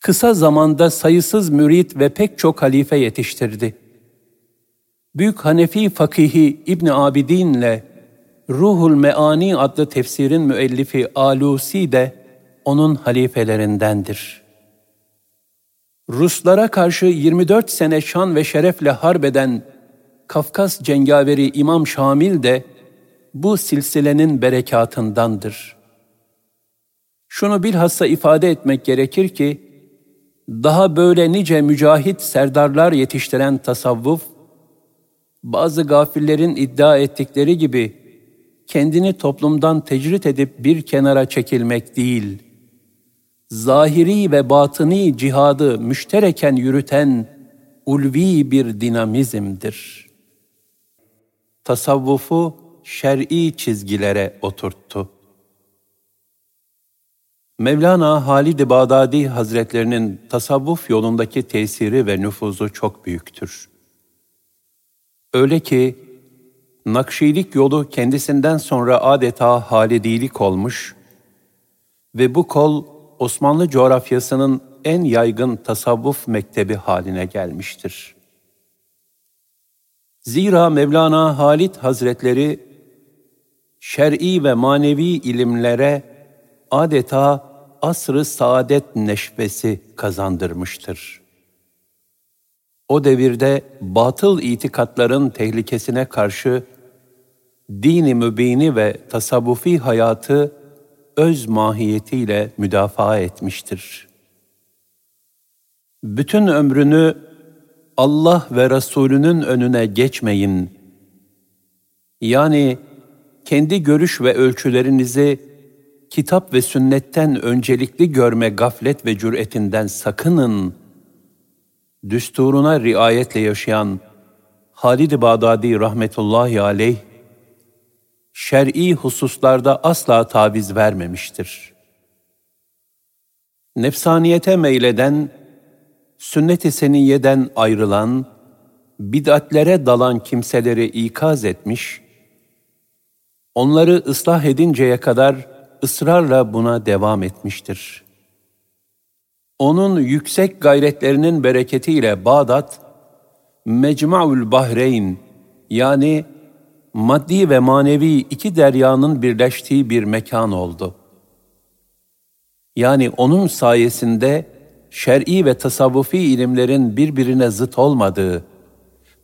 [0.00, 3.76] Kısa zamanda sayısız mürit ve pek çok halife yetiştirdi.
[5.14, 7.84] Büyük Hanefi fakihi İbn Abidin ile
[8.50, 12.14] Ruhul Meani adlı tefsirin müellifi Alusi de
[12.64, 14.42] onun halifelerindendir.
[16.10, 19.62] Ruslara karşı 24 sene şan ve şerefle harbeden
[20.26, 22.64] Kafkas cengaveri İmam Şamil de
[23.34, 25.76] bu silsilenin berekatındandır.
[27.28, 29.70] Şunu bilhassa ifade etmek gerekir ki,
[30.48, 34.22] daha böyle nice mücahit serdarlar yetiştiren tasavvuf,
[35.42, 37.96] bazı gafillerin iddia ettikleri gibi
[38.66, 42.38] kendini toplumdan tecrit edip bir kenara çekilmek değil,
[43.48, 47.26] zahiri ve batıni cihadı müştereken yürüten
[47.86, 50.10] ulvi bir dinamizmdir.
[51.64, 52.59] Tasavvufu
[52.90, 55.08] şer'i çizgilere oturttu.
[57.58, 63.68] Mevlana Halid-i Bağdadi Hazretlerinin tasavvuf yolundaki tesiri ve nüfuzu çok büyüktür.
[65.32, 65.98] Öyle ki
[66.86, 70.96] Nakşilik yolu kendisinden sonra adeta halidilik olmuş
[72.14, 72.84] ve bu kol
[73.18, 78.14] Osmanlı coğrafyasının en yaygın tasavvuf mektebi haline gelmiştir.
[80.20, 82.69] Zira Mevlana Halit Hazretleri
[83.80, 86.02] şer'i ve manevi ilimlere
[86.70, 87.50] adeta
[87.82, 91.20] asrı saadet neşvesi kazandırmıştır.
[92.88, 96.62] O devirde batıl itikatların tehlikesine karşı
[97.82, 100.52] dini mübini ve tasavvufi hayatı
[101.16, 104.08] öz mahiyetiyle müdafaa etmiştir.
[106.04, 107.14] Bütün ömrünü
[107.96, 110.70] Allah ve Resulünün önüne geçmeyin.
[112.20, 112.78] Yani
[113.50, 115.40] kendi görüş ve ölçülerinizi
[116.10, 120.74] kitap ve sünnetten öncelikli görme gaflet ve cüretinden sakının.
[122.08, 124.00] Düsturuna riayetle yaşayan
[124.72, 126.96] Halid-i Bağdadi rahmetullahi aleyh,
[128.32, 131.72] şer'i hususlarda asla taviz vermemiştir.
[133.76, 135.30] Nefsaniyete meyleden,
[136.18, 138.26] sünnet-i seniyeden ayrılan,
[139.00, 142.09] bid'atlere dalan kimseleri ikaz etmiş,
[143.54, 145.36] onları ıslah edinceye kadar
[145.84, 148.04] ısrarla buna devam etmiştir.
[149.58, 152.80] Onun yüksek gayretlerinin bereketiyle Bağdat,
[153.66, 155.18] Mecmu'ul Bahreyn
[155.70, 156.24] yani
[156.94, 160.94] maddi ve manevi iki deryanın birleştiği bir mekan oldu.
[162.76, 164.46] Yani onun sayesinde
[164.90, 168.44] şer'i ve tasavvufi ilimlerin birbirine zıt olmadığı,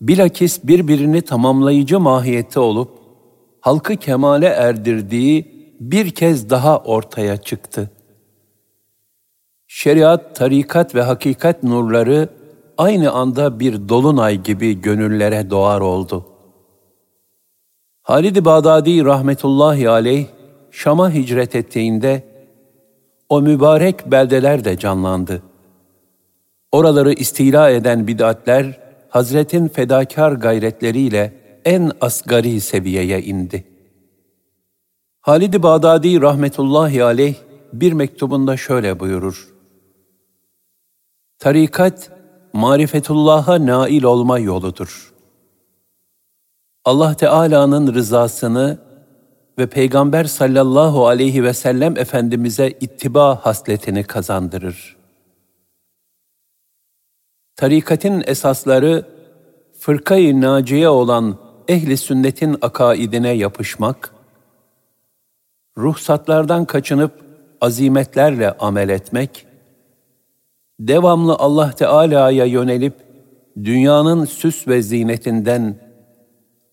[0.01, 3.06] bilakis birbirini tamamlayıcı mahiyette olup,
[3.67, 7.91] halkı kemale erdirdiği bir kez daha ortaya çıktı.
[9.67, 12.29] Şeriat, tarikat ve hakikat nurları
[12.79, 16.27] aynı anda bir dolunay gibi gönüllere doğar oldu.
[18.03, 20.27] Halid-i Bağdadi rahmetullahi aleyh
[20.71, 22.25] Şam'a hicret ettiğinde
[23.29, 25.43] o mübarek beldeler de canlandı.
[26.73, 33.65] Oraları istila eden bid'atler Hazretin fedakar gayretleriyle en asgari seviyeye indi.
[35.21, 37.35] Halid-i Bağdadi rahmetullahi aleyh
[37.73, 39.49] bir mektubunda şöyle buyurur.
[41.39, 42.11] Tarikat,
[42.53, 45.15] marifetullah'a nail olma yoludur.
[46.85, 48.79] Allah Teala'nın rızasını
[49.59, 54.97] ve Peygamber sallallahu aleyhi ve sellem Efendimiz'e ittiba hasletini kazandırır.
[57.57, 59.07] Tarikatin esasları,
[59.79, 64.15] fırkayı naciye olan ehli sünnetin akaidine yapışmak,
[65.79, 67.13] ruhsatlardan kaçınıp
[67.61, 69.47] azimetlerle amel etmek,
[70.81, 72.95] devamlı Allah Teala'ya yönelip
[73.65, 75.77] dünyanın süs ve zinetinden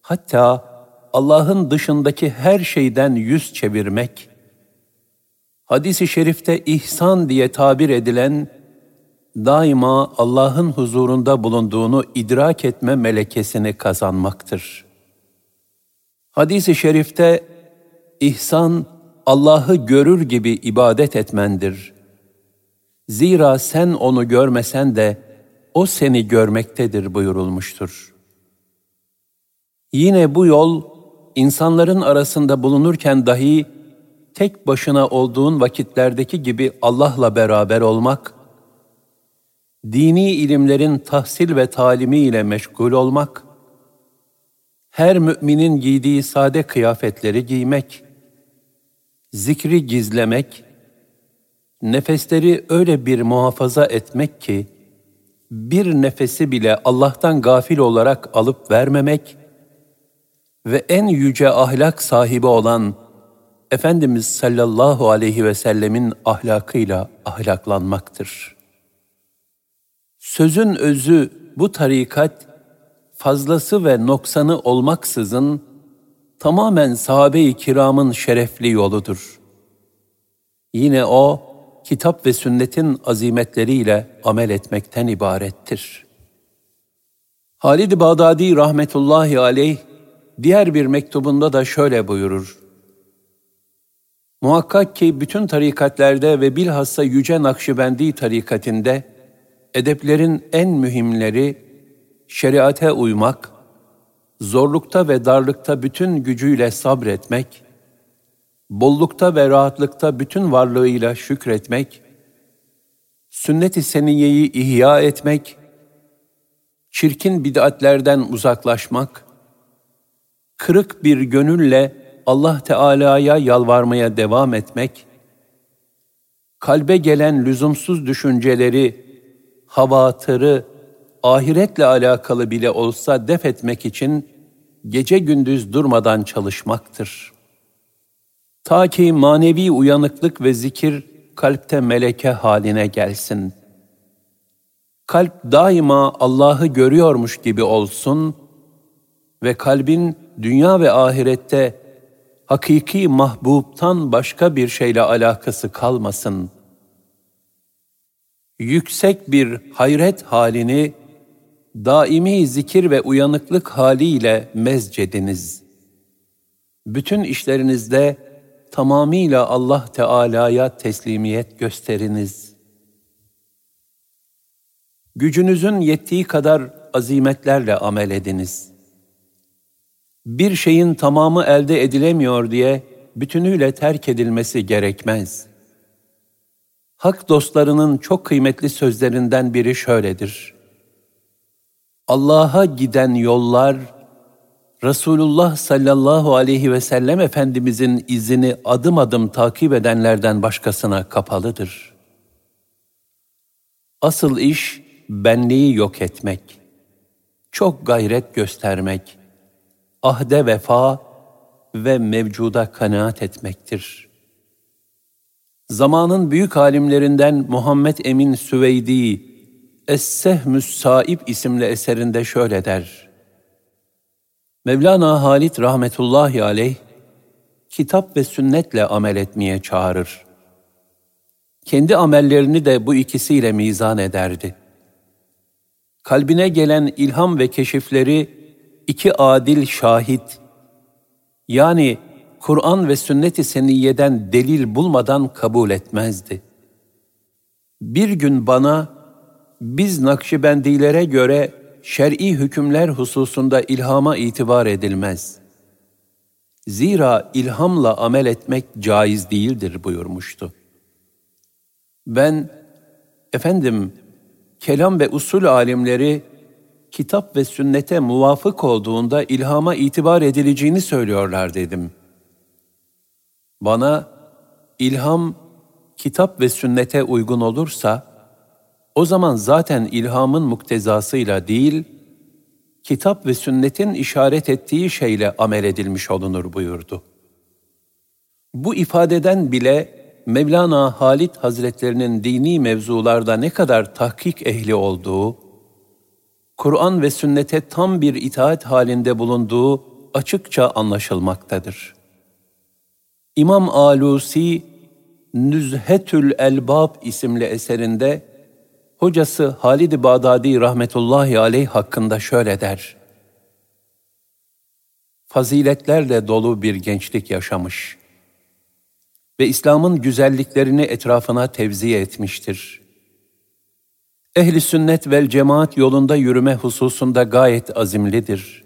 [0.02, 0.74] hatta
[1.14, 4.30] Allah'ın dışındaki her şeyden yüz çevirmek,
[5.66, 8.48] hadisi şerifte ihsan diye tabir edilen
[9.36, 14.86] daima Allah'ın huzurunda bulunduğunu idrak etme melekesini kazanmaktır.
[16.32, 17.44] Hadis-i şerifte
[18.20, 18.86] ihsan
[19.26, 21.94] Allah'ı görür gibi ibadet etmendir.
[23.10, 25.18] Zira sen onu görmesen de
[25.74, 28.14] o seni görmektedir buyurulmuştur.
[29.94, 30.84] Yine bu yol
[31.36, 33.66] insanların arasında bulunurken dahi
[34.34, 38.33] tek başına olduğun vakitlerdeki gibi Allah'la beraber olmak,
[39.92, 43.44] dini ilimlerin tahsil ve talimi ile meşgul olmak,
[44.92, 48.04] her müminin giydiği sade kıyafetleri giymek,
[49.34, 50.64] zikri gizlemek,
[51.82, 54.68] nefesleri öyle bir muhafaza etmek ki,
[55.52, 59.38] bir nefesi bile Allah'tan gafil olarak alıp vermemek
[60.66, 62.96] ve en yüce ahlak sahibi olan
[63.72, 68.56] Efendimiz sallallahu aleyhi ve sellemin ahlakıyla ahlaklanmaktır.
[70.24, 72.48] Sözün özü bu tarikat,
[73.16, 75.62] fazlası ve noksanı olmaksızın,
[76.40, 79.40] tamamen sahabe-i kiramın şerefli yoludur.
[80.74, 81.42] Yine o,
[81.84, 86.06] kitap ve sünnetin azimetleriyle amel etmekten ibarettir.
[87.58, 89.78] Halid-i Bağdadi rahmetullahi aleyh,
[90.44, 92.60] diğer bir mektubunda da şöyle buyurur.
[94.42, 99.13] Muhakkak ki bütün tarikatlerde ve bilhassa Yüce Nakşibendi tarikatinde
[99.74, 101.58] edeplerin en mühimleri
[102.28, 103.52] şeriate uymak,
[104.42, 107.64] zorlukta ve darlıkta bütün gücüyle sabretmek,
[108.70, 112.02] bollukta ve rahatlıkta bütün varlığıyla şükretmek,
[113.30, 115.58] sünnet-i seniyeyi ihya etmek,
[116.92, 119.26] çirkin bid'atlerden uzaklaşmak,
[120.58, 121.96] kırık bir gönülle
[122.26, 125.06] Allah Teala'ya yalvarmaya devam etmek,
[126.60, 129.13] kalbe gelen lüzumsuz düşünceleri,
[129.74, 130.66] havatırı,
[131.24, 134.30] ahiretle alakalı bile olsa def etmek için
[134.88, 137.32] gece gündüz durmadan çalışmaktır.
[138.64, 141.04] Ta ki manevi uyanıklık ve zikir
[141.36, 143.54] kalpte meleke haline gelsin.
[145.08, 148.36] Kalp daima Allah'ı görüyormuş gibi olsun
[149.44, 151.80] ve kalbin dünya ve ahirette
[152.46, 156.50] hakiki mahbubtan başka bir şeyle alakası kalmasın.
[158.60, 160.94] Yüksek bir hayret halini
[161.76, 165.64] daimi zikir ve uyanıklık haliyle mezcediniz.
[166.88, 168.18] Bütün işlerinizde
[168.72, 172.54] tamamıyla Allah Teala'ya teslimiyet gösteriniz.
[175.16, 176.62] Gücünüzün yettiği kadar
[176.94, 178.72] azimetlerle amel ediniz.
[180.26, 182.84] Bir şeyin tamamı elde edilemiyor diye
[183.16, 185.53] bütünüyle terk edilmesi gerekmez.
[187.04, 190.54] Hak dostlarının çok kıymetli sözlerinden biri şöyledir.
[192.08, 193.78] Allah'a giden yollar,
[194.84, 201.94] Resulullah sallallahu aleyhi ve sellem Efendimizin izini adım adım takip edenlerden başkasına kapalıdır.
[204.02, 206.60] Asıl iş benliği yok etmek,
[207.52, 209.18] çok gayret göstermek,
[210.02, 211.00] ahde vefa
[211.76, 214.13] ve mevcuda kanaat etmektir.
[215.74, 219.22] Zamanın büyük alimlerinden Muhammed Emin Süveydi,
[219.88, 220.86] Es-Sehmüs
[221.28, 223.10] isimli eserinde şöyle der.
[224.66, 226.76] Mevlana Halit rahmetullahi aleyh,
[227.70, 230.26] kitap ve sünnetle amel etmeye çağırır.
[231.66, 234.56] Kendi amellerini de bu ikisiyle mizan ederdi.
[236.04, 238.30] Kalbine gelen ilham ve keşifleri
[238.88, 240.40] iki adil şahit,
[241.48, 241.98] yani
[242.44, 246.42] Kur'an ve sünnet-i seniyeden delil bulmadan kabul etmezdi.
[247.82, 248.90] Bir gün bana,
[249.62, 251.52] biz Nakşibendilere göre
[251.84, 255.38] şer'i hükümler hususunda ilhama itibar edilmez.
[256.68, 260.54] Zira ilhamla amel etmek caiz değildir buyurmuştu.
[262.08, 262.50] Ben,
[263.34, 263.94] efendim,
[264.60, 266.22] kelam ve usul alimleri
[266.92, 271.92] kitap ve sünnete muvafık olduğunda ilhama itibar edileceğini söylüyorlar dedim.
[273.66, 274.08] Bana
[274.80, 275.36] ilham
[275.98, 278.08] kitap ve sünnete uygun olursa
[278.96, 281.84] o zaman zaten ilhamın muktezasıyla değil,
[282.84, 287.02] kitap ve sünnetin işaret ettiği şeyle amel edilmiş olunur buyurdu.
[288.54, 295.38] Bu ifadeden bile Mevlana Halit Hazretlerinin dini mevzularda ne kadar tahkik ehli olduğu,
[296.58, 299.84] Kur'an ve sünnete tam bir itaat halinde bulunduğu
[300.14, 302.03] açıkça anlaşılmaktadır.
[303.36, 304.64] İmam Alusi,
[305.34, 308.22] Nüzhetül Elbab isimli eserinde,
[308.98, 312.96] hocası Halid-i Bağdadi rahmetullahi aleyh hakkında şöyle der.
[315.28, 317.98] Faziletlerle dolu bir gençlik yaşamış
[319.40, 322.82] ve İslam'ın güzelliklerini etrafına tevziye etmiştir.
[324.36, 328.64] Ehli sünnet vel cemaat yolunda yürüme hususunda gayet azimlidir.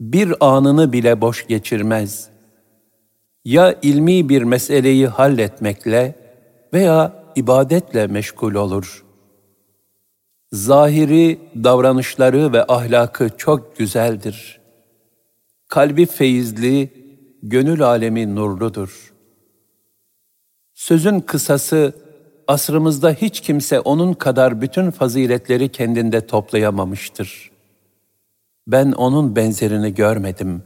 [0.00, 2.31] Bir anını bile boş geçirmez.
[3.44, 6.14] Ya ilmi bir meseleyi halletmekle
[6.72, 9.04] veya ibadetle meşgul olur.
[10.52, 14.60] Zahiri, davranışları ve ahlakı çok güzeldir.
[15.68, 16.92] Kalbi feyizli,
[17.42, 19.12] gönül alemi nurludur.
[20.74, 21.92] Sözün kısası,
[22.46, 27.50] asrımızda hiç kimse onun kadar bütün faziletleri kendinde toplayamamıştır.
[28.66, 30.62] Ben onun benzerini görmedim.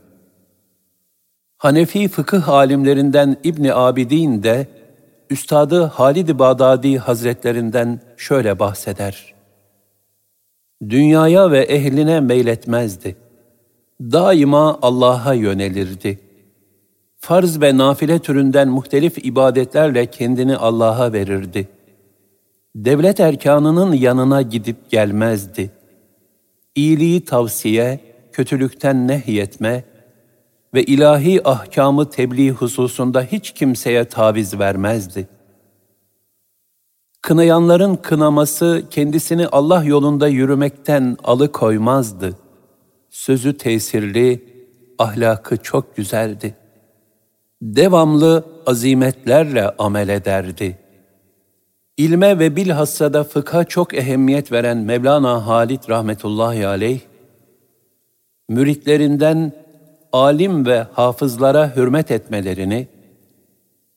[1.59, 4.67] Hanefi fıkıh alimlerinden İbni Abidin de,
[5.31, 9.35] Üstadı Halid-i Bağdadi Hazretlerinden şöyle bahseder.
[10.89, 13.17] Dünyaya ve ehline meyletmezdi.
[14.01, 16.21] Daima Allah'a yönelirdi.
[17.19, 21.69] Farz ve nafile türünden muhtelif ibadetlerle kendini Allah'a verirdi.
[22.75, 25.71] Devlet erkanının yanına gidip gelmezdi.
[26.75, 28.01] İyiliği tavsiye,
[28.33, 29.85] kötülükten nehyetme
[30.75, 35.29] ve ilahi ahkamı tebliğ hususunda hiç kimseye taviz vermezdi.
[37.23, 42.37] Kınayanların kınaması kendisini Allah yolunda yürümekten alıkoymazdı.
[43.11, 44.55] Sözü tesirli,
[44.99, 46.55] ahlakı çok güzeldi.
[47.63, 50.79] Devamlı azimetlerle amel ederdi.
[51.97, 57.01] İlme ve bilhassa da fıkha çok ehemmiyet veren Mevlana Halid rahmetullahi aleyh,
[58.49, 59.53] müritlerinden
[60.17, 62.89] alim ve hafızlara hürmet etmelerini,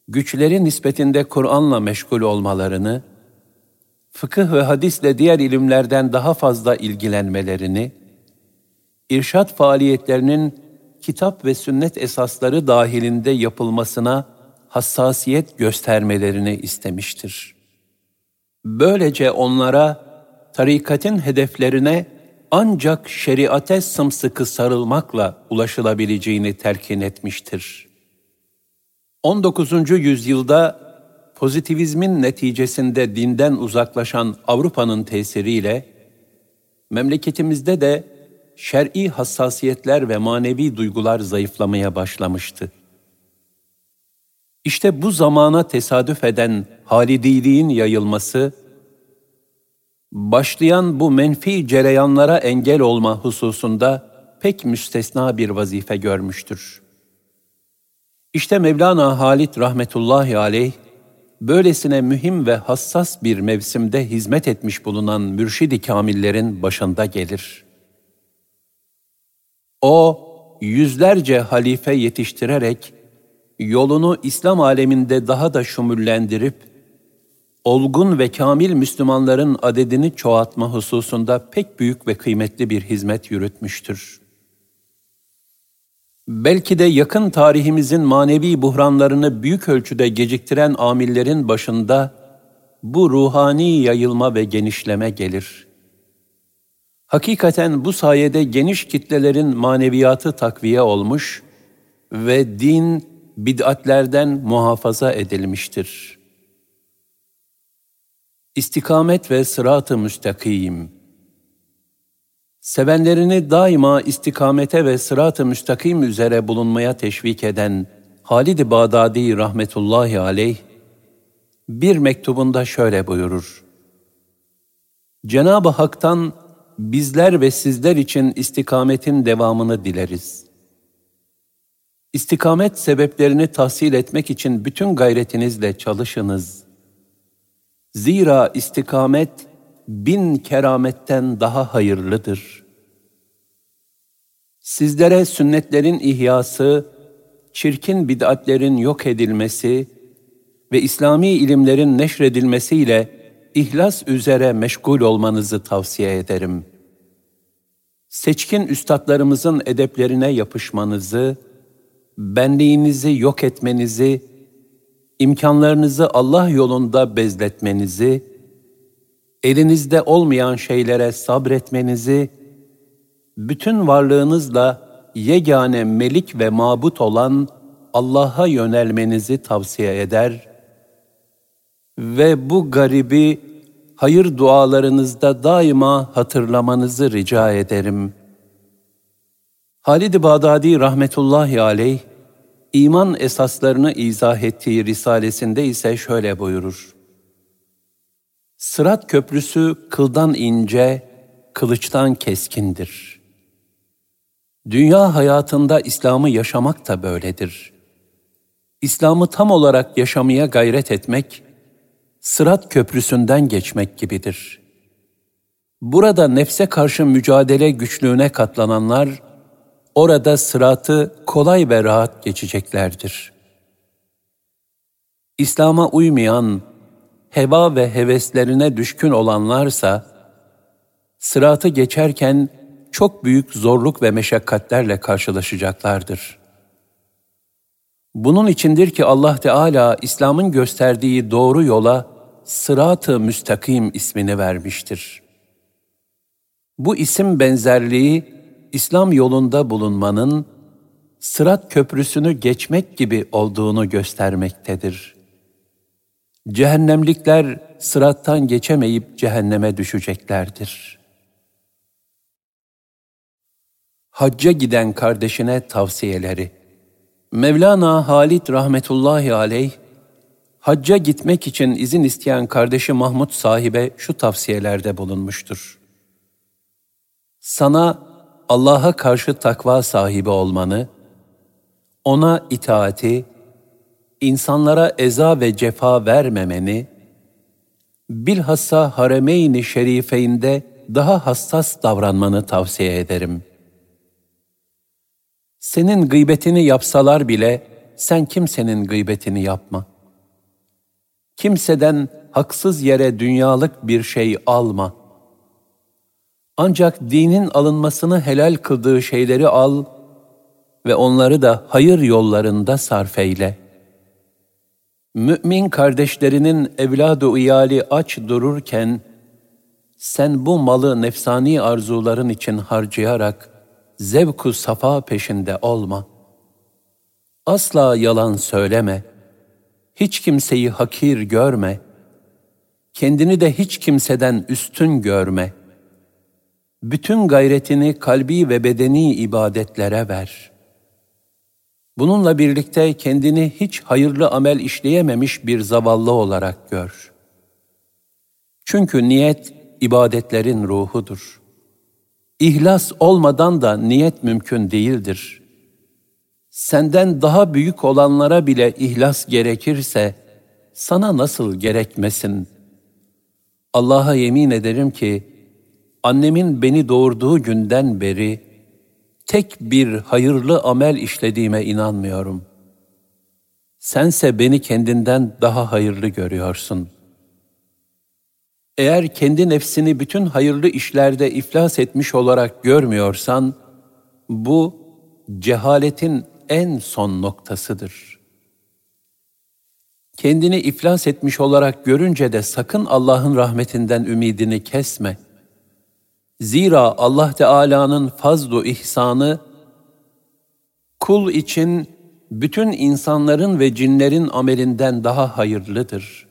[0.07, 3.03] güçleri nispetinde Kur'an'la meşgul olmalarını,
[4.11, 7.91] fıkıh ve hadisle diğer ilimlerden daha fazla ilgilenmelerini,
[9.09, 10.59] irşat faaliyetlerinin
[11.01, 14.25] kitap ve sünnet esasları dahilinde yapılmasına
[14.67, 17.55] hassasiyet göstermelerini istemiştir.
[18.65, 20.05] Böylece onlara
[20.53, 22.05] tarikatın hedeflerine
[22.51, 27.89] ancak şeriate sımsıkı sarılmakla ulaşılabileceğini telkin etmiştir.
[29.23, 29.89] 19.
[29.89, 30.89] yüzyılda
[31.35, 35.85] pozitivizmin neticesinde dinden uzaklaşan Avrupa'nın tesiriyle
[36.91, 38.03] memleketimizde de
[38.55, 42.71] şer'i hassasiyetler ve manevi duygular zayıflamaya başlamıştı.
[44.65, 48.53] İşte bu zamana tesadüf eden halidiliğin yayılması
[50.11, 54.09] başlayan bu menfi cereyanlara engel olma hususunda
[54.41, 56.81] pek müstesna bir vazife görmüştür.
[58.33, 60.71] İşte Mevlana Halit rahmetullahi aleyh,
[61.41, 67.65] böylesine mühim ve hassas bir mevsimde hizmet etmiş bulunan mürşidi kamillerin başında gelir.
[69.81, 70.19] O,
[70.61, 72.93] yüzlerce halife yetiştirerek,
[73.59, 76.68] yolunu İslam aleminde daha da şumullendirip,
[77.69, 84.21] olgun ve kamil Müslümanların adedini çoğaltma hususunda pek büyük ve kıymetli bir hizmet yürütmüştür.
[86.27, 92.13] Belki de yakın tarihimizin manevi buhranlarını büyük ölçüde geciktiren amillerin başında
[92.83, 95.67] bu ruhani yayılma ve genişleme gelir.
[97.07, 101.43] Hakikaten bu sayede geniş kitlelerin maneviyatı takviye olmuş
[102.11, 103.03] ve din
[103.37, 106.18] bid'atlerden muhafaza edilmiştir.
[108.59, 110.91] İstikamet ve sırat-ı müstakim
[112.61, 117.87] Sevenlerini daima istikamete ve sırat-ı müstakim üzere bulunmaya teşvik eden
[118.23, 120.57] Halid-i Bağdadi rahmetullahi aleyh,
[121.69, 123.63] bir mektubunda şöyle buyurur.
[125.25, 126.33] Cenab-ı Hak'tan
[126.79, 130.45] bizler ve sizler için istikametin devamını dileriz.
[132.13, 136.68] İstikamet sebeplerini tahsil etmek için bütün gayretinizle çalışınız.
[137.93, 139.29] Zira istikamet
[139.87, 142.63] bin kerametten daha hayırlıdır.
[144.59, 146.85] Sizlere sünnetlerin ihyası,
[147.53, 149.87] çirkin bid'atlerin yok edilmesi
[150.71, 153.09] ve İslami ilimlerin neşredilmesiyle
[153.55, 156.65] ihlas üzere meşgul olmanızı tavsiye ederim.
[158.09, 161.37] Seçkin üstadlarımızın edeplerine yapışmanızı,
[162.17, 164.28] benliğinizi yok etmenizi,
[165.19, 168.23] imkanlarınızı Allah yolunda bezletmenizi,
[169.43, 172.29] elinizde olmayan şeylere sabretmenizi,
[173.37, 177.47] bütün varlığınızla yegane melik ve mabut olan
[177.93, 180.47] Allah'a yönelmenizi tavsiye eder
[181.99, 183.39] ve bu garibi
[183.95, 188.13] hayır dualarınızda daima hatırlamanızı rica ederim.
[189.81, 191.99] Halid-i Bağdadi rahmetullahi aleyh,
[192.73, 196.95] iman esaslarını izah ettiği risalesinde ise şöyle buyurur.
[198.57, 201.09] Sırat köprüsü kıldan ince,
[201.53, 203.19] kılıçtan keskindir.
[204.69, 207.73] Dünya hayatında İslam'ı yaşamak da böyledir.
[208.81, 211.43] İslam'ı tam olarak yaşamaya gayret etmek,
[212.19, 214.61] sırat köprüsünden geçmek gibidir.
[215.81, 219.09] Burada nefse karşı mücadele güçlüğüne katlananlar,
[219.99, 223.33] orada sıratı kolay ve rahat geçeceklerdir.
[225.37, 226.61] İslam'a uymayan,
[227.29, 230.05] heva ve heveslerine düşkün olanlarsa,
[231.17, 232.49] sıratı geçerken
[232.91, 236.39] çok büyük zorluk ve meşakkatlerle karşılaşacaklardır.
[238.15, 242.07] Bunun içindir ki Allah Teala İslam'ın gösterdiği doğru yola
[242.43, 245.21] sırat-ı müstakim ismini vermiştir.
[246.77, 248.38] Bu isim benzerliği
[248.73, 250.45] İslam yolunda bulunmanın
[251.19, 255.15] sırat köprüsünü geçmek gibi olduğunu göstermektedir.
[256.49, 260.99] Cehennemlikler sırattan geçemeyip cehenneme düşeceklerdir.
[264.09, 266.51] Hacca giden kardeşine tavsiyeleri
[267.31, 269.71] Mevlana Halid rahmetullahi aleyh,
[270.59, 275.79] hacca gitmek için izin isteyen kardeşi Mahmud sahibe şu tavsiyelerde bulunmuştur.
[277.39, 278.08] Sana
[278.49, 280.87] Allah'a karşı takva sahibi olmanı,
[282.03, 283.25] ona itaati,
[284.21, 286.87] insanlara eza ve cefa vermemeni,
[288.09, 290.63] bilhassa haremeyni şerifeinde
[290.95, 293.43] daha hassas davranmanı tavsiye ederim.
[295.59, 299.85] Senin gıybetini yapsalar bile sen kimsenin gıybetini yapma.
[301.37, 304.98] Kimseden haksız yere dünyalık bir şey alma.
[306.61, 309.85] Ancak dinin alınmasını helal kıldığı şeyleri al
[310.85, 313.57] ve onları da hayır yollarında sarf eyle.
[315.15, 319.01] Mümin kardeşlerinin evladı iyali aç dururken,
[319.97, 323.49] sen bu malı nefsani arzuların için harcayarak
[323.97, 326.07] zevku safa peşinde olma.
[327.45, 329.03] Asla yalan söyleme.
[329.95, 331.79] Hiç kimseyi hakir görme.
[332.93, 335.58] Kendini de hiç kimseden üstün görme.
[336.83, 340.51] Bütün gayretini kalbi ve bedeni ibadetlere ver.
[341.97, 347.11] Bununla birlikte kendini hiç hayırlı amel işleyememiş bir zavallı olarak gör.
[348.65, 351.41] Çünkü niyet ibadetlerin ruhudur.
[352.39, 355.41] İhlas olmadan da niyet mümkün değildir.
[356.49, 360.15] Senden daha büyük olanlara bile ihlas gerekirse
[360.73, 362.47] sana nasıl gerekmesin?
[363.73, 365.28] Allah'a yemin ederim ki
[366.03, 368.43] annemin beni doğurduğu günden beri
[369.25, 372.45] tek bir hayırlı amel işlediğime inanmıyorum.
[373.79, 376.99] Sense beni kendinden daha hayırlı görüyorsun.''
[378.79, 383.53] Eğer kendi nefsini bütün hayırlı işlerde iflas etmiş olarak görmüyorsan,
[384.29, 384.75] bu
[385.39, 388.19] cehaletin en son noktasıdır.
[390.17, 395.17] Kendini iflas etmiş olarak görünce de sakın Allah'ın rahmetinden ümidini kesme.
[396.41, 399.39] Zira Allah Teala'nın fazlu ihsanı
[400.99, 401.87] kul için
[402.31, 406.27] bütün insanların ve cinlerin amelinden daha hayırlıdır.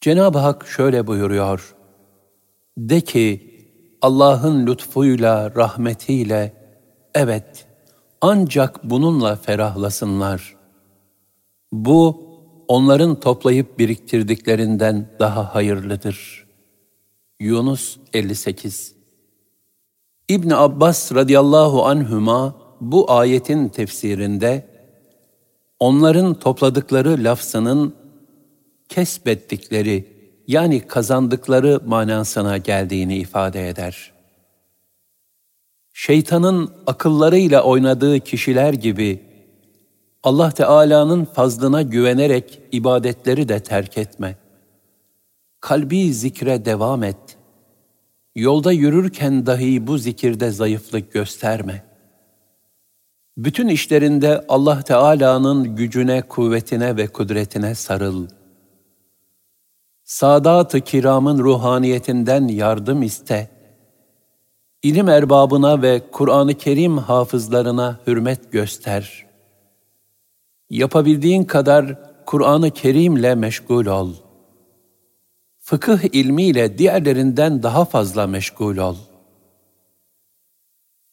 [0.00, 1.74] Cenab-ı Hak şöyle buyuruyor.
[2.78, 3.50] De ki,
[4.02, 6.52] Allah'ın lütfuyla, rahmetiyle,
[7.14, 7.66] evet,
[8.20, 10.56] ancak bununla ferahlasınlar.
[11.72, 12.26] Bu,
[12.68, 16.49] onların toplayıp biriktirdiklerinden daha hayırlıdır.
[17.40, 18.94] Yunus 58
[20.28, 24.66] İbn Abbas radıyallahu anhüma bu ayetin tefsirinde
[25.78, 27.94] onların topladıkları lafzının
[28.88, 30.06] kesbettikleri
[30.46, 34.12] yani kazandıkları manasına geldiğini ifade eder.
[35.92, 39.20] Şeytanın akıllarıyla oynadığı kişiler gibi
[40.22, 44.36] Allah Teala'nın fazlına güvenerek ibadetleri de terk etme.
[45.60, 47.29] Kalbi zikre devam et.
[48.34, 51.84] Yolda yürürken dahi bu zikirde zayıflık gösterme.
[53.36, 58.40] Bütün işlerinde Allah Teala'nın gücüne, kuvvetine ve kudretine sarıl.''
[60.10, 63.50] Sadat-ı kiramın ruhaniyetinden yardım iste.
[64.82, 69.26] İlim erbabına ve Kur'an-ı Kerim hafızlarına hürmet göster.
[70.70, 74.14] Yapabildiğin kadar Kur'an-ı Kerim'le meşgul ol.
[75.70, 78.96] Fıkıh ilmiyle diğerlerinden daha fazla meşgul ol.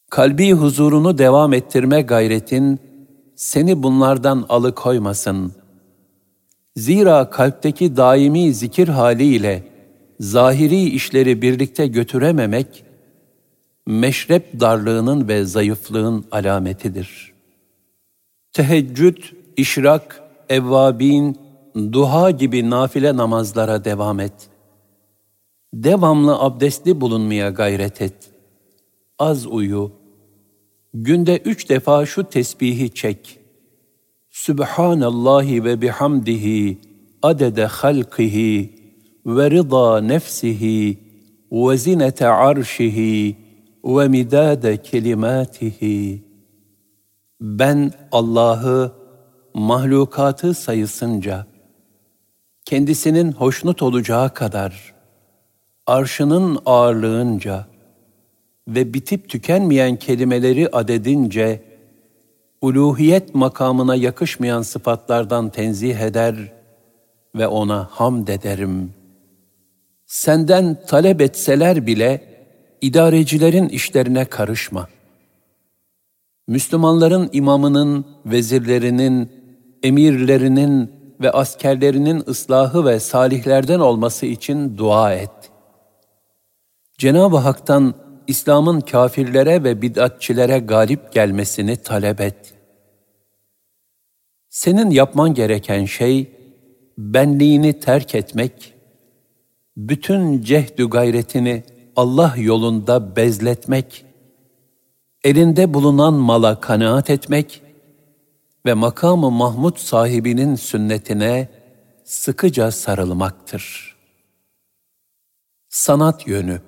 [0.10, 2.80] Kalbi huzurunu devam ettirme gayretin
[3.36, 5.54] seni bunlardan alıkoymasın.''
[6.76, 9.64] Zira kalpteki daimi zikir haliyle
[10.20, 12.84] zahiri işleri birlikte götürememek,
[13.86, 17.34] meşrep darlığının ve zayıflığın alametidir.
[18.54, 19.18] Teheccüd,
[19.58, 21.47] işrak, evvabin,
[21.78, 24.50] duha gibi nafile namazlara devam et.
[25.74, 28.30] Devamlı abdestli bulunmaya gayret et.
[29.20, 29.92] Az uyu.
[30.94, 33.40] Günde üç defa şu tesbihi çek.
[34.30, 36.78] Sübhanallahi ve bihamdihi
[37.22, 38.76] adede halkihi
[39.26, 40.98] ve rıza nefsihi
[41.52, 43.38] ve zinete arşihi
[43.86, 46.24] ve midade kelimatihi.
[47.42, 48.92] Ben Allah'ı
[49.54, 51.48] mahlukatı sayısınca,
[52.68, 54.94] kendisinin hoşnut olacağı kadar,
[55.86, 57.66] arşının ağırlığınca
[58.68, 61.64] ve bitip tükenmeyen kelimeleri adedince
[62.62, 66.36] uluhiyet makamına yakışmayan sıfatlardan tenzih eder
[67.36, 68.94] ve ona hamd ederim.
[70.06, 72.22] Senden talep etseler bile
[72.82, 74.88] idarecilerin işlerine karışma.
[76.48, 79.32] Müslümanların imamının, vezirlerinin,
[79.84, 85.52] emirlerinin ve askerlerinin ıslahı ve salihlerden olması için dua et.
[86.98, 87.94] Cenab-ı Hak'tan
[88.28, 92.54] İslam'ın kafirlere ve bid'atçilere galip gelmesini talep et.
[94.50, 96.32] Senin yapman gereken şey,
[96.98, 98.74] benliğini terk etmek,
[99.78, 101.64] bütün cehdü gayretini
[101.96, 104.06] Allah yolunda bezletmek,
[105.24, 107.62] elinde bulunan mala kanaat etmek
[108.68, 111.48] ve makamı Mahmud sahibinin sünnetine
[112.04, 113.96] sıkıca sarılmaktır.
[115.70, 116.62] Sanat yönü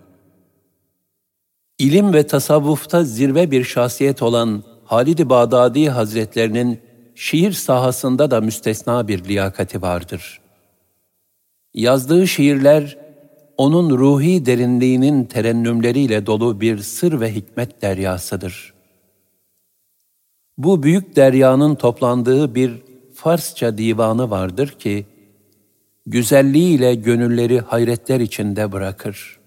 [1.79, 6.79] İlim ve tasavvufta zirve bir şahsiyet olan Halid-i Bağdadi Hazretlerinin
[7.15, 10.41] şiir sahasında da müstesna bir liyakati vardır.
[11.73, 12.97] Yazdığı şiirler,
[13.57, 18.78] onun ruhi derinliğinin terennümleriyle dolu bir sır ve hikmet deryasıdır.
[20.59, 22.71] Bu büyük deryanın toplandığı bir
[23.13, 25.05] Farsça divanı vardır ki,
[26.05, 29.39] güzelliğiyle gönülleri hayretler içinde bırakır.''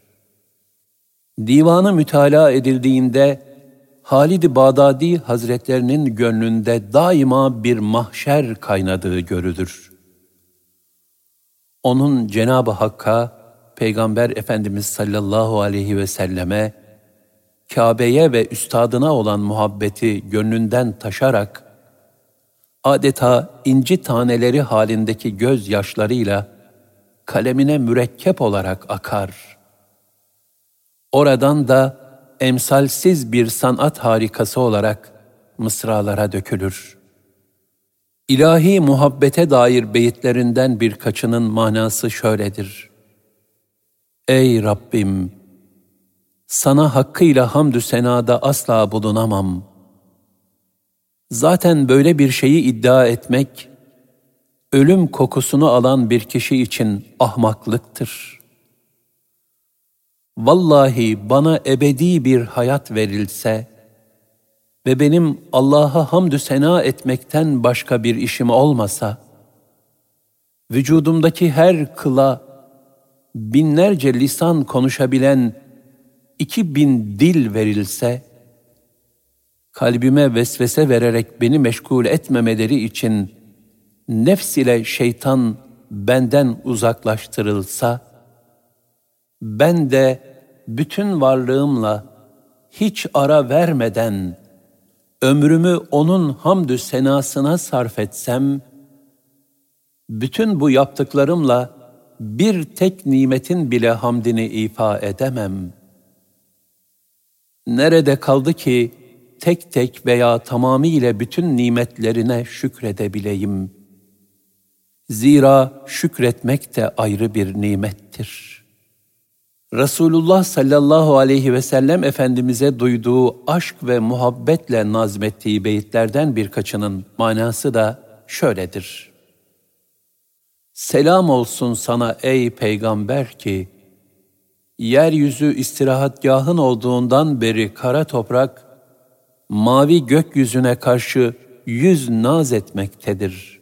[1.47, 3.43] Divanı mütalaa edildiğinde
[4.03, 9.93] Halid-i Bağdadi Hazretlerinin gönlünde daima bir mahşer kaynadığı görülür.
[11.83, 13.39] Onun Cenab-ı Hakk'a,
[13.77, 16.73] Peygamber Efendimiz sallallahu aleyhi ve selleme,
[17.75, 21.65] Kabe'ye ve üstadına olan muhabbeti gönlünden taşarak,
[22.85, 26.49] adeta inci taneleri halindeki gözyaşlarıyla
[27.27, 29.63] kalemine mürekkep olarak akar.''
[31.13, 31.97] Oradan da
[32.41, 35.13] emsalsiz bir sanat harikası olarak
[35.59, 36.99] mısralara dökülür.
[38.29, 42.91] İlahi muhabbete dair beyitlerinden birkaçının manası şöyledir.
[44.29, 45.42] Ey Rabbim!
[46.53, 49.65] Sana hakkıyla hamdü senada asla bulunamam.
[51.31, 53.69] Zaten böyle bir şeyi iddia etmek,
[54.73, 58.41] ölüm kokusunu alan bir kişi için ahmaklıktır.
[60.39, 63.67] Vallahi bana ebedi bir hayat verilse
[64.87, 69.19] ve benim Allah'a hamdü sena etmekten başka bir işim olmasa,
[70.73, 72.43] vücudumdaki her kıla
[73.35, 75.62] binlerce lisan konuşabilen
[76.43, 78.23] iki bin dil verilse,
[79.73, 83.33] kalbime vesvese vererek beni meşgul etmemeleri için
[84.09, 85.57] nefs ile şeytan
[85.91, 88.01] benden uzaklaştırılsa,
[89.43, 90.21] ben de
[90.69, 92.05] bütün varlığımla
[92.71, 94.39] hiç ara vermeden
[95.23, 98.61] ömrümü onun hamdü senasına sarf etsem,
[100.11, 101.71] bütün bu yaptıklarımla
[102.21, 105.82] bir tek nimetin bile hamdini ifa edemem.
[107.67, 108.93] Nerede kaldı ki
[109.41, 113.71] tek tek veya tamamıyla bütün nimetlerine şükredebileyim.
[115.09, 118.63] Zira şükretmek de ayrı bir nimettir.
[119.75, 128.03] Resulullah sallallahu aleyhi ve sellem Efendimiz'e duyduğu aşk ve muhabbetle nazmettiği beyitlerden birkaçının manası da
[128.27, 129.13] şöyledir.
[130.73, 133.69] Selam olsun sana ey peygamber ki,
[134.83, 138.67] yeryüzü istirahatgahın olduğundan beri kara toprak,
[139.49, 141.35] mavi gökyüzüne karşı
[141.67, 143.61] yüz naz etmektedir.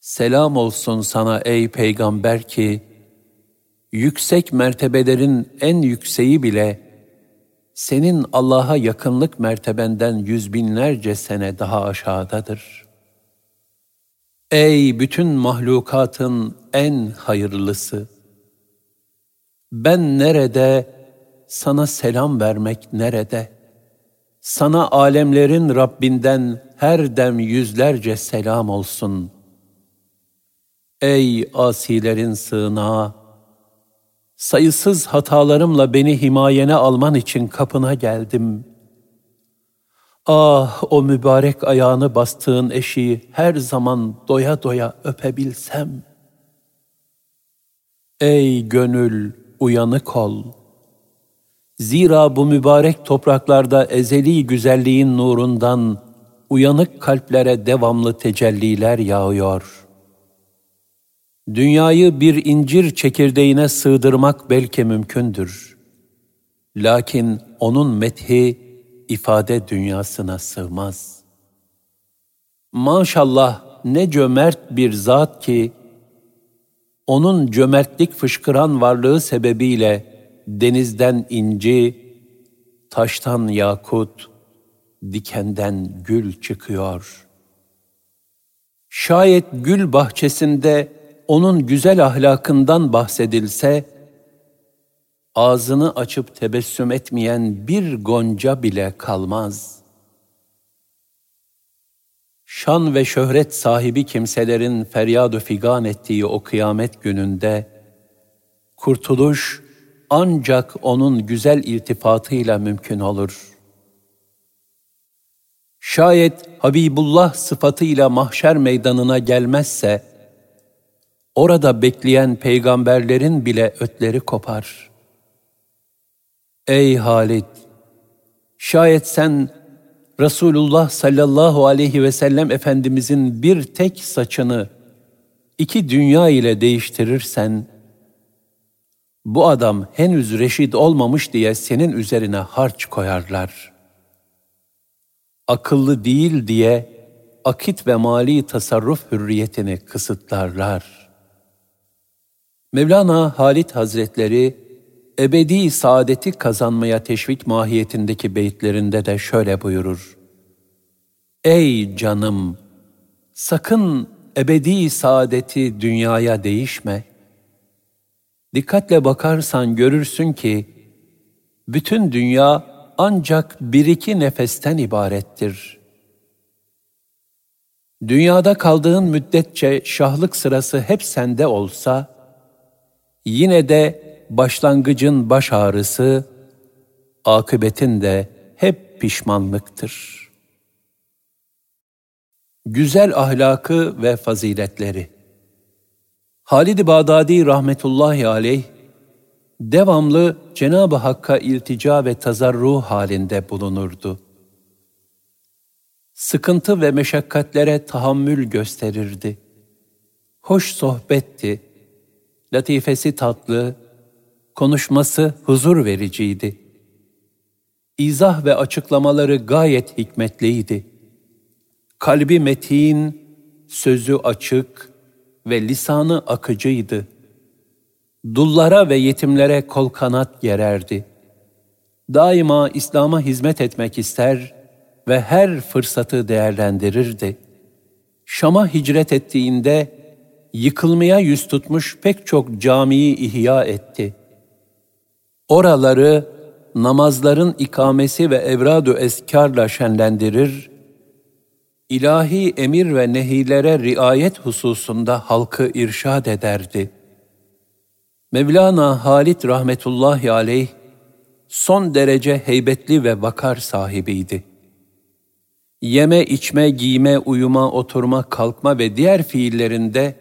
[0.00, 2.82] Selam olsun sana ey peygamber ki,
[3.92, 6.80] yüksek mertebelerin en yükseği bile,
[7.74, 12.86] senin Allah'a yakınlık mertebenden yüz binlerce sene daha aşağıdadır.
[14.50, 18.15] Ey bütün mahlukatın en hayırlısı!
[19.72, 20.86] Ben nerede,
[21.46, 23.56] sana selam vermek nerede?''
[24.46, 29.30] Sana alemlerin Rabbinden her dem yüzlerce selam olsun.
[31.00, 33.14] Ey asilerin sığınağı!
[34.36, 38.64] Sayısız hatalarımla beni himayene alman için kapına geldim.
[40.26, 46.02] Ah o mübarek ayağını bastığın eşiği her zaman doya doya öpebilsem.
[48.20, 50.66] Ey gönül uyanık ol.''
[51.78, 55.98] Zira bu mübarek topraklarda ezeli güzelliğin nurundan
[56.50, 59.86] uyanık kalplere devamlı tecelliler yağıyor.
[61.54, 65.76] Dünyayı bir incir çekirdeğine sığdırmak belki mümkündür.
[66.76, 68.58] Lakin onun methi
[69.08, 71.20] ifade dünyasına sığmaz.
[72.72, 75.72] Maşallah ne cömert bir zat ki,
[77.06, 80.16] onun cömertlik fışkıran varlığı sebebiyle
[80.48, 82.06] denizden inci,
[82.90, 84.30] taştan yakut,
[85.12, 87.26] dikenden gül çıkıyor.
[88.88, 90.92] Şayet gül bahçesinde
[91.28, 93.84] onun güzel ahlakından bahsedilse,
[95.34, 99.75] ağzını açıp tebessüm etmeyen bir gonca bile kalmaz.
[102.58, 107.66] Şan ve şöhret sahibi kimselerin feryadu figan ettiği o kıyamet gününde,
[108.76, 109.62] kurtuluş
[110.10, 113.56] ancak onun güzel iltifatıyla mümkün olur.
[115.80, 120.02] Şayet Habibullah sıfatıyla mahşer meydanına gelmezse,
[121.34, 124.90] orada bekleyen peygamberlerin bile ötleri kopar.
[126.66, 127.44] Ey Halid!
[128.58, 129.50] Şayet sen
[130.20, 134.68] Resulullah sallallahu aleyhi ve sellem Efendimizin bir tek saçını
[135.58, 137.66] iki dünya ile değiştirirsen,
[139.24, 143.72] bu adam henüz reşit olmamış diye senin üzerine harç koyarlar.
[145.48, 146.96] Akıllı değil diye
[147.44, 151.08] akit ve mali tasarruf hürriyetini kısıtlarlar.
[152.72, 154.65] Mevlana Halit Hazretleri
[155.18, 160.18] ebedi saadeti kazanmaya teşvik mahiyetindeki beyitlerinde de şöyle buyurur.
[161.44, 162.58] Ey canım!
[163.32, 167.16] Sakın ebedi saadeti dünyaya değişme.''
[168.56, 170.66] Dikkatle bakarsan görürsün ki
[171.68, 172.66] bütün dünya
[172.98, 175.78] ancak bir iki nefesten ibarettir.
[178.08, 182.14] Dünyada kaldığın müddetçe şahlık sırası hep sende olsa,
[183.24, 186.24] yine de başlangıcın baş ağrısı,
[187.24, 190.26] akıbetin de hep pişmanlıktır.
[192.66, 195.16] Güzel ahlakı ve faziletleri
[196.46, 198.62] Halid-i Bağdadi rahmetullahi aleyh,
[199.60, 204.18] devamlı Cenab-ı Hakk'a iltica ve tazarruh halinde bulunurdu.
[206.14, 209.38] Sıkıntı ve meşakkatlere tahammül gösterirdi.
[210.40, 211.62] Hoş sohbetti,
[212.52, 213.74] latifesi tatlı,
[214.56, 216.58] konuşması huzur vericiydi.
[217.98, 220.86] İzah ve açıklamaları gayet hikmetliydi.
[221.98, 223.20] Kalbi metin,
[223.68, 224.90] sözü açık
[225.46, 227.06] ve lisanı akıcıydı.
[228.34, 231.04] Dullara ve yetimlere kol kanat gererdi.
[232.14, 234.54] Daima İslam'a hizmet etmek ister
[235.08, 237.36] ve her fırsatı değerlendirirdi.
[238.26, 239.92] Şam'a hicret ettiğinde
[240.52, 244.14] yıkılmaya yüz tutmuş pek çok camiyi ihya etti.
[245.48, 246.28] Oraları
[246.74, 250.70] namazların ikamesi ve evradu eskarla şenlendirir,
[251.88, 256.90] ilahi emir ve nehilere riayet hususunda halkı irşad ederdi.
[258.32, 260.68] Mevlana Halit rahmetullahi aleyh
[261.48, 264.44] son derece heybetli ve vakar sahibiydi.
[265.82, 270.14] Yeme, içme, giyme, uyuma, oturma, kalkma ve diğer fiillerinde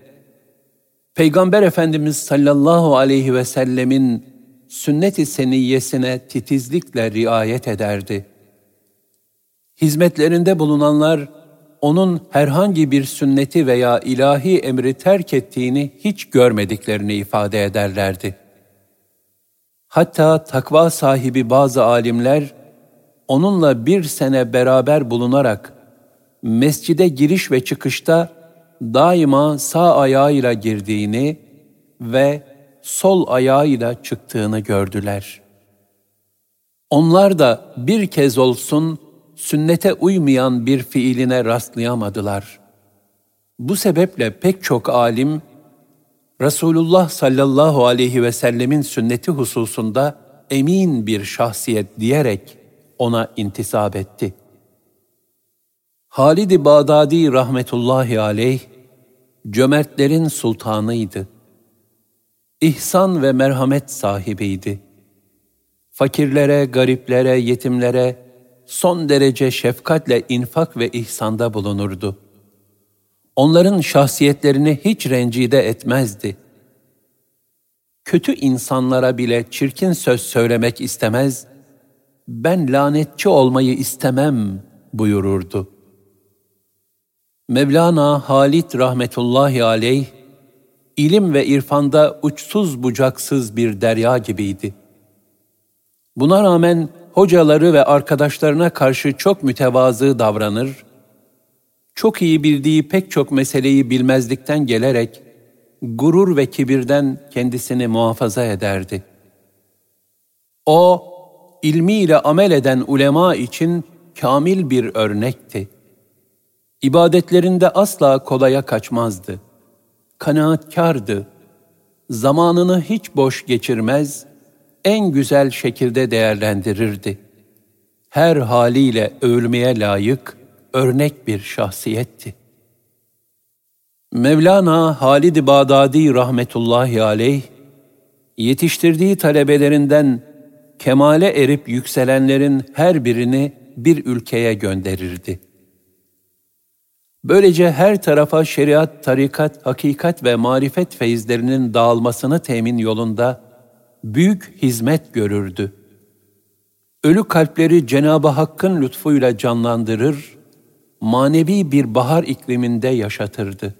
[1.16, 4.35] Peygamber Efendimiz sallallahu aleyhi ve sellemin
[4.68, 8.26] sünnet-i seniyyesine titizlikle riayet ederdi.
[9.82, 11.30] Hizmetlerinde bulunanlar
[11.82, 18.36] onun herhangi bir sünneti veya ilahi emri terk ettiğini hiç görmediklerini ifade ederlerdi.
[19.88, 22.54] Hatta takva sahibi bazı alimler
[23.28, 25.74] onunla bir sene beraber bulunarak
[26.42, 28.30] mescide giriş ve çıkışta
[28.82, 31.38] daima sağ ayağıyla girdiğini
[32.02, 32.55] ve
[32.86, 35.42] sol ayağıyla çıktığını gördüler.
[36.90, 39.00] Onlar da bir kez olsun
[39.36, 42.60] sünnete uymayan bir fiiline rastlayamadılar.
[43.60, 45.42] Bu sebeple pek çok alim
[46.42, 50.18] Resulullah sallallahu aleyhi ve sellemin sünneti hususunda
[50.50, 52.58] emin bir şahsiyet diyerek
[53.00, 54.34] ona intisap etti.
[56.08, 58.60] Halid-i Bağdadi rahmetullahi aleyh,
[59.50, 61.35] cömertlerin sultanıydı.
[62.66, 64.80] İhsan ve merhamet sahibiydi.
[65.92, 68.16] Fakirlere, gariplere, yetimlere
[68.66, 72.20] son derece şefkatle infak ve ihsanda bulunurdu.
[73.36, 76.38] Onların şahsiyetlerini hiç rencide etmezdi.
[78.06, 81.48] Kötü insanlara bile çirkin söz söylemek istemez,
[82.28, 84.64] ben lanetçi olmayı istemem
[84.94, 85.70] buyururdu.
[87.50, 90.06] Mevlana Halit rahmetullahi aleyh,
[90.98, 94.74] ilim ve irfanda uçsuz bucaksız bir derya gibiydi.
[96.16, 100.86] Buna rağmen hocaları ve arkadaşlarına karşı çok mütevazı davranır,
[101.96, 105.22] çok iyi bildiği pek çok meseleyi bilmezlikten gelerek
[105.82, 109.04] gurur ve kibirden kendisini muhafaza ederdi.
[110.66, 111.06] O,
[111.62, 113.84] ilmiyle amel eden ulema için
[114.22, 115.70] kamil bir örnekti.
[116.82, 119.40] İbadetlerinde asla kolaya kaçmazdı.
[120.20, 121.28] Kanaatkardı.
[122.10, 124.26] Zamanını hiç boş geçirmez,
[124.86, 127.18] en güzel şekilde değerlendirirdi.
[128.10, 130.38] Her haliyle övülmeye layık,
[130.74, 132.36] örnek bir şahsiyetti.
[134.14, 137.42] Mevlana Halid-i Bağdadi rahmetullahi aleyh,
[138.38, 140.22] yetiştirdiği talebelerinden
[140.80, 145.40] kemale erip yükselenlerin her birini bir ülkeye gönderirdi.
[147.28, 153.42] Böylece her tarafa şeriat, tarikat, hakikat ve marifet feyizlerinin dağılmasını temin yolunda
[154.04, 155.74] büyük hizmet görürdü.
[157.04, 160.38] Ölü kalpleri Cenab-ı Hakk'ın lütfuyla canlandırır,
[161.02, 163.76] manevi bir bahar ikliminde yaşatırdı.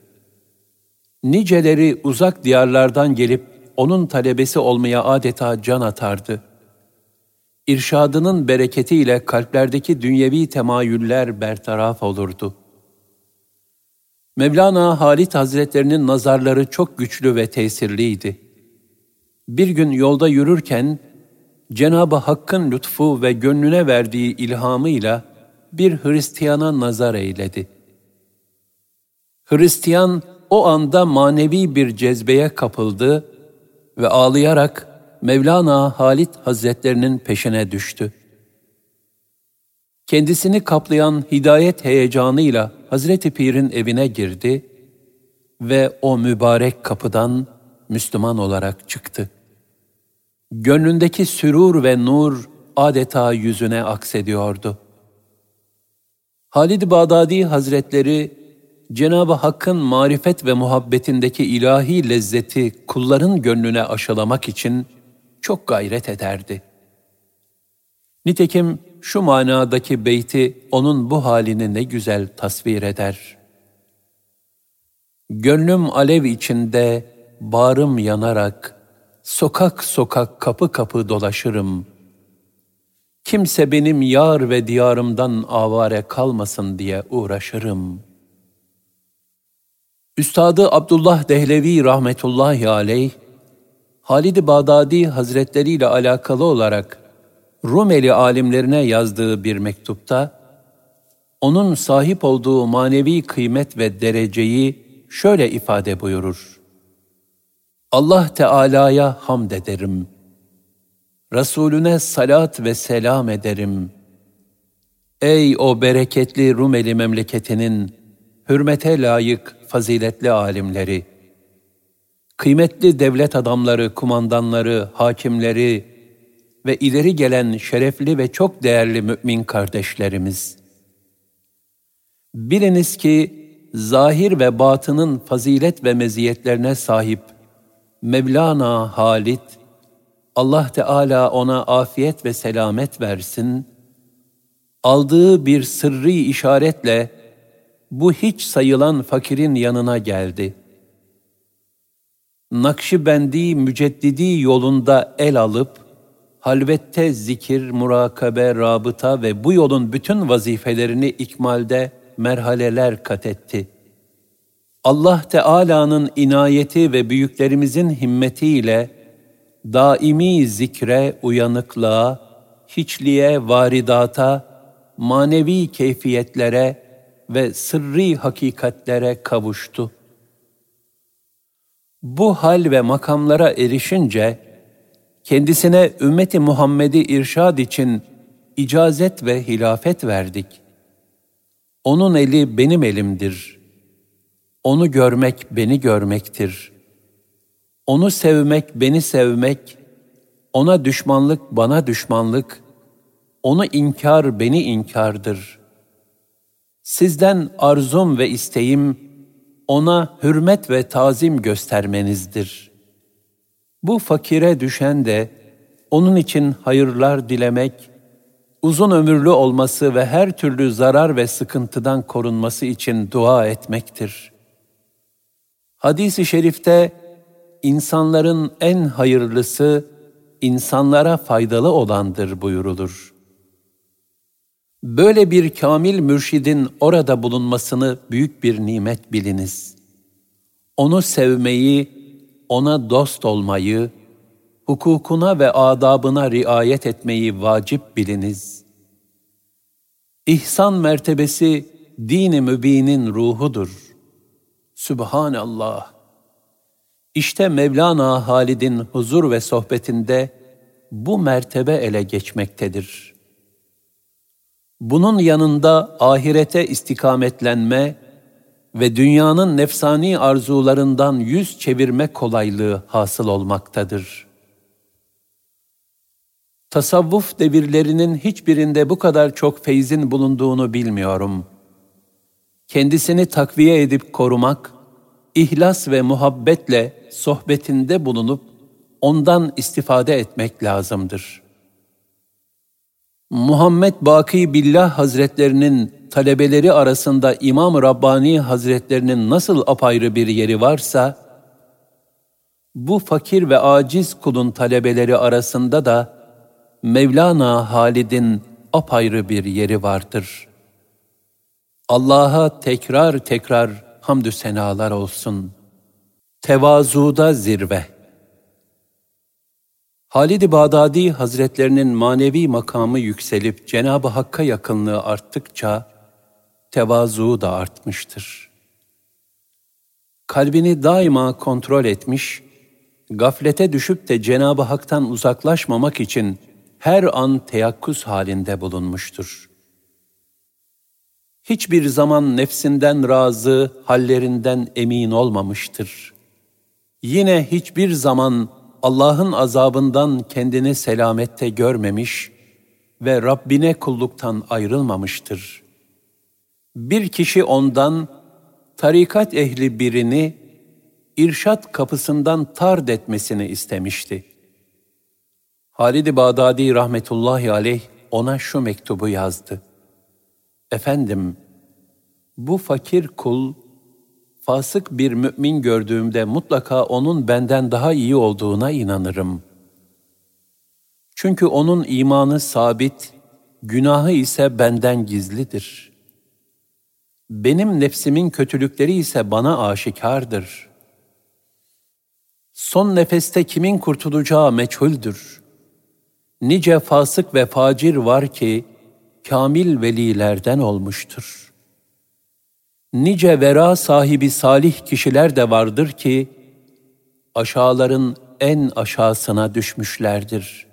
[1.24, 3.44] Niceleri uzak diyarlardan gelip
[3.78, 6.42] onun talebesi olmaya adeta can atardı.
[7.68, 12.56] İrşadının bereketiyle kalplerdeki dünyevi temayüller bertaraf olurdu.
[14.38, 18.38] Mevlana Halit Hazretlerinin nazarları çok güçlü ve tesirliydi.
[19.50, 21.00] Bir gün yolda yürürken
[21.74, 25.24] Cenab-ı Hakk'ın lütfu ve gönlüne verdiği ilhamıyla
[25.74, 27.68] bir Hristiyana nazar eyledi.
[29.46, 33.26] Hristiyan o anda manevi bir cezbeye kapıldı
[33.98, 34.88] ve ağlayarak
[35.22, 38.14] Mevlana Halit Hazretlerinin peşine düştü.
[40.08, 44.66] Kendisini kaplayan hidayet heyecanıyla Hazreti Pir'in evine girdi
[45.62, 47.48] ve o mübarek kapıdan
[47.90, 49.30] Müslüman olarak çıktı.
[50.52, 54.78] Gönlündeki sürur ve nur adeta yüzüne aksediyordu.
[56.50, 58.38] Halid Bağdadi Hazretleri
[58.94, 64.86] Cenab-ı Hakk'ın marifet ve muhabbetindeki ilahi lezzeti kulların gönlüne aşılamak için
[65.42, 66.62] çok gayret ederdi.
[68.26, 73.38] Nitekim şu manadaki beyti onun bu halini ne güzel tasvir eder.
[75.30, 77.06] Gönlüm alev içinde,
[77.42, 78.76] bağrım yanarak,
[79.24, 81.86] sokak sokak kapı kapı dolaşırım.
[83.24, 88.00] Kimse benim yar ve diyarımdan avare kalmasın diye uğraşırım.
[90.18, 93.12] Üstadı Abdullah Dehlevi rahmetullahi aleyh,
[94.02, 97.05] Halid-i Bağdadi Hazretleri alakalı olarak
[97.68, 100.40] Rumeli alimlerine yazdığı bir mektupta,
[101.42, 106.60] onun sahip olduğu manevi kıymet ve dereceyi şöyle ifade buyurur.
[107.92, 110.08] Allah Teala'ya hamd ederim.
[111.34, 113.92] Resulüne salat ve selam ederim.
[115.22, 117.96] Ey o bereketli Rumeli memleketinin
[118.50, 121.06] hürmete layık faziletli alimleri!
[122.38, 125.95] Kıymetli devlet adamları, kumandanları, hakimleri
[126.66, 130.58] ve ileri gelen şerefli ve çok değerli mümin kardeşlerimiz!
[132.36, 137.20] Biliniz ki zahir ve batının fazilet ve meziyetlerine sahip
[138.02, 139.42] Mevlana Halit,
[140.36, 143.66] Allah Teala ona afiyet ve selamet versin,
[144.84, 147.12] aldığı bir sırrı işaretle
[147.92, 150.54] bu hiç sayılan fakirin yanına geldi.
[152.52, 155.85] Nakşibendi müceddidi yolunda el alıp,
[156.46, 163.68] halvette zikir, murakabe, rabıta ve bu yolun bütün vazifelerini ikmalde merhaleler kat etti.
[164.84, 168.90] Allah Teala'nın inayeti ve büyüklerimizin himmetiyle
[169.66, 172.20] daimi zikre, uyanıklığa,
[172.68, 174.46] hiçliğe, varidata,
[174.98, 176.84] manevi keyfiyetlere
[177.30, 179.92] ve sırrı hakikatlere kavuştu.
[182.04, 184.45] Bu hal ve makamlara erişince,
[185.26, 188.02] kendisine ümmeti Muhammed'i irşad için
[188.58, 190.46] icazet ve hilafet verdik.
[191.84, 193.60] Onun eli benim elimdir.
[194.64, 196.72] Onu görmek beni görmektir.
[197.86, 199.78] Onu sevmek beni sevmek,
[200.54, 202.64] ona düşmanlık bana düşmanlık,
[203.44, 205.60] onu inkar beni inkardır.
[206.84, 209.00] Sizden arzum ve isteğim
[209.68, 212.75] ona hürmet ve tazim göstermenizdir.
[213.88, 215.30] Bu fakire düşen de
[215.92, 217.74] onun için hayırlar dilemek,
[218.62, 224.32] uzun ömürlü olması ve her türlü zarar ve sıkıntıdan korunması için dua etmektir.
[225.78, 226.92] Hadis-i şerifte
[227.64, 229.86] insanların en hayırlısı
[230.42, 233.14] insanlara faydalı olandır buyurulur.
[234.84, 239.76] Böyle bir kamil mürşidin orada bulunmasını büyük bir nimet biliniz.
[240.78, 242.05] Onu sevmeyi,
[242.50, 243.92] ona dost olmayı,
[244.66, 248.66] hukukuna ve adabına riayet etmeyi vacip biliniz.
[250.28, 251.66] İhsan mertebesi
[252.00, 253.96] dini mübinin ruhudur.
[254.76, 255.92] Sübhanallah.
[257.16, 260.30] İşte Mevlana Halid'in huzur ve sohbetinde
[260.92, 263.16] bu mertebe ele geçmektedir.
[264.80, 267.96] Bunun yanında ahirete istikametlenme
[268.76, 274.28] ve dünyanın nefsani arzularından yüz çevirme kolaylığı hasıl olmaktadır.
[276.70, 281.46] Tasavvuf devirlerinin hiçbirinde bu kadar çok feyzin bulunduğunu bilmiyorum.
[282.68, 284.72] Kendisini takviye edip korumak,
[285.36, 288.42] ihlas ve muhabbetle sohbetinde bulunup
[289.02, 291.45] ondan istifade etmek lazımdır.
[293.36, 301.18] Muhammed Baki Billah Hazretlerinin talebeleri arasında İmam Rabbani Hazretlerinin nasıl apayrı bir yeri varsa,
[302.76, 306.14] bu fakir ve aciz kulun talebeleri arasında da
[306.84, 308.42] Mevlana Halid'in
[308.74, 310.48] apayrı bir yeri vardır.
[311.90, 313.70] Allah'a tekrar tekrar
[314.02, 315.52] hamdü senalar olsun.
[316.42, 317.95] Tevazuda zirve.
[320.16, 325.92] Halid-i Bağdadi Hazretlerinin manevi makamı yükselip Cenab-ı Hakk'a yakınlığı arttıkça
[326.72, 328.50] tevazu da artmıştır.
[330.28, 332.44] Kalbini daima kontrol etmiş,
[333.10, 336.40] gaflete düşüp de Cenab-ı Hak'tan uzaklaşmamak için
[336.80, 339.50] her an teyakkuz halinde bulunmuştur.
[341.44, 346.14] Hiçbir zaman nefsinden razı, hallerinden emin olmamıştır.
[347.02, 348.50] Yine hiçbir zaman
[348.86, 352.32] Allah'ın azabından kendini selamette görmemiş
[353.02, 355.64] ve Rabbine kulluktan ayrılmamıştır.
[356.76, 358.08] Bir kişi ondan
[358.78, 360.38] tarikat ehli birini
[361.18, 364.24] irşat kapısından tard etmesini istemişti.
[365.72, 367.82] Halid-i Bağdadi rahmetullahi aleyh
[368.12, 369.62] ona şu mektubu yazdı.
[370.72, 371.38] Efendim,
[372.38, 373.54] bu fakir kul,
[374.46, 379.44] fasık bir mümin gördüğümde mutlaka onun benden daha iyi olduğuna inanırım.
[381.16, 383.14] Çünkü onun imanı sabit,
[383.64, 385.94] günahı ise benden gizlidir.
[387.30, 390.70] Benim nefsimin kötülükleri ise bana aşikardır.
[392.54, 395.42] Son nefeste kimin kurtulacağı meçhuldür.
[396.42, 398.66] Nice fasık ve facir var ki,
[399.30, 401.45] kamil velilerden olmuştur.
[402.96, 406.28] Nice vera sahibi salih kişiler de vardır ki,
[407.36, 410.68] aşağıların en aşağısına düşmüşlerdir.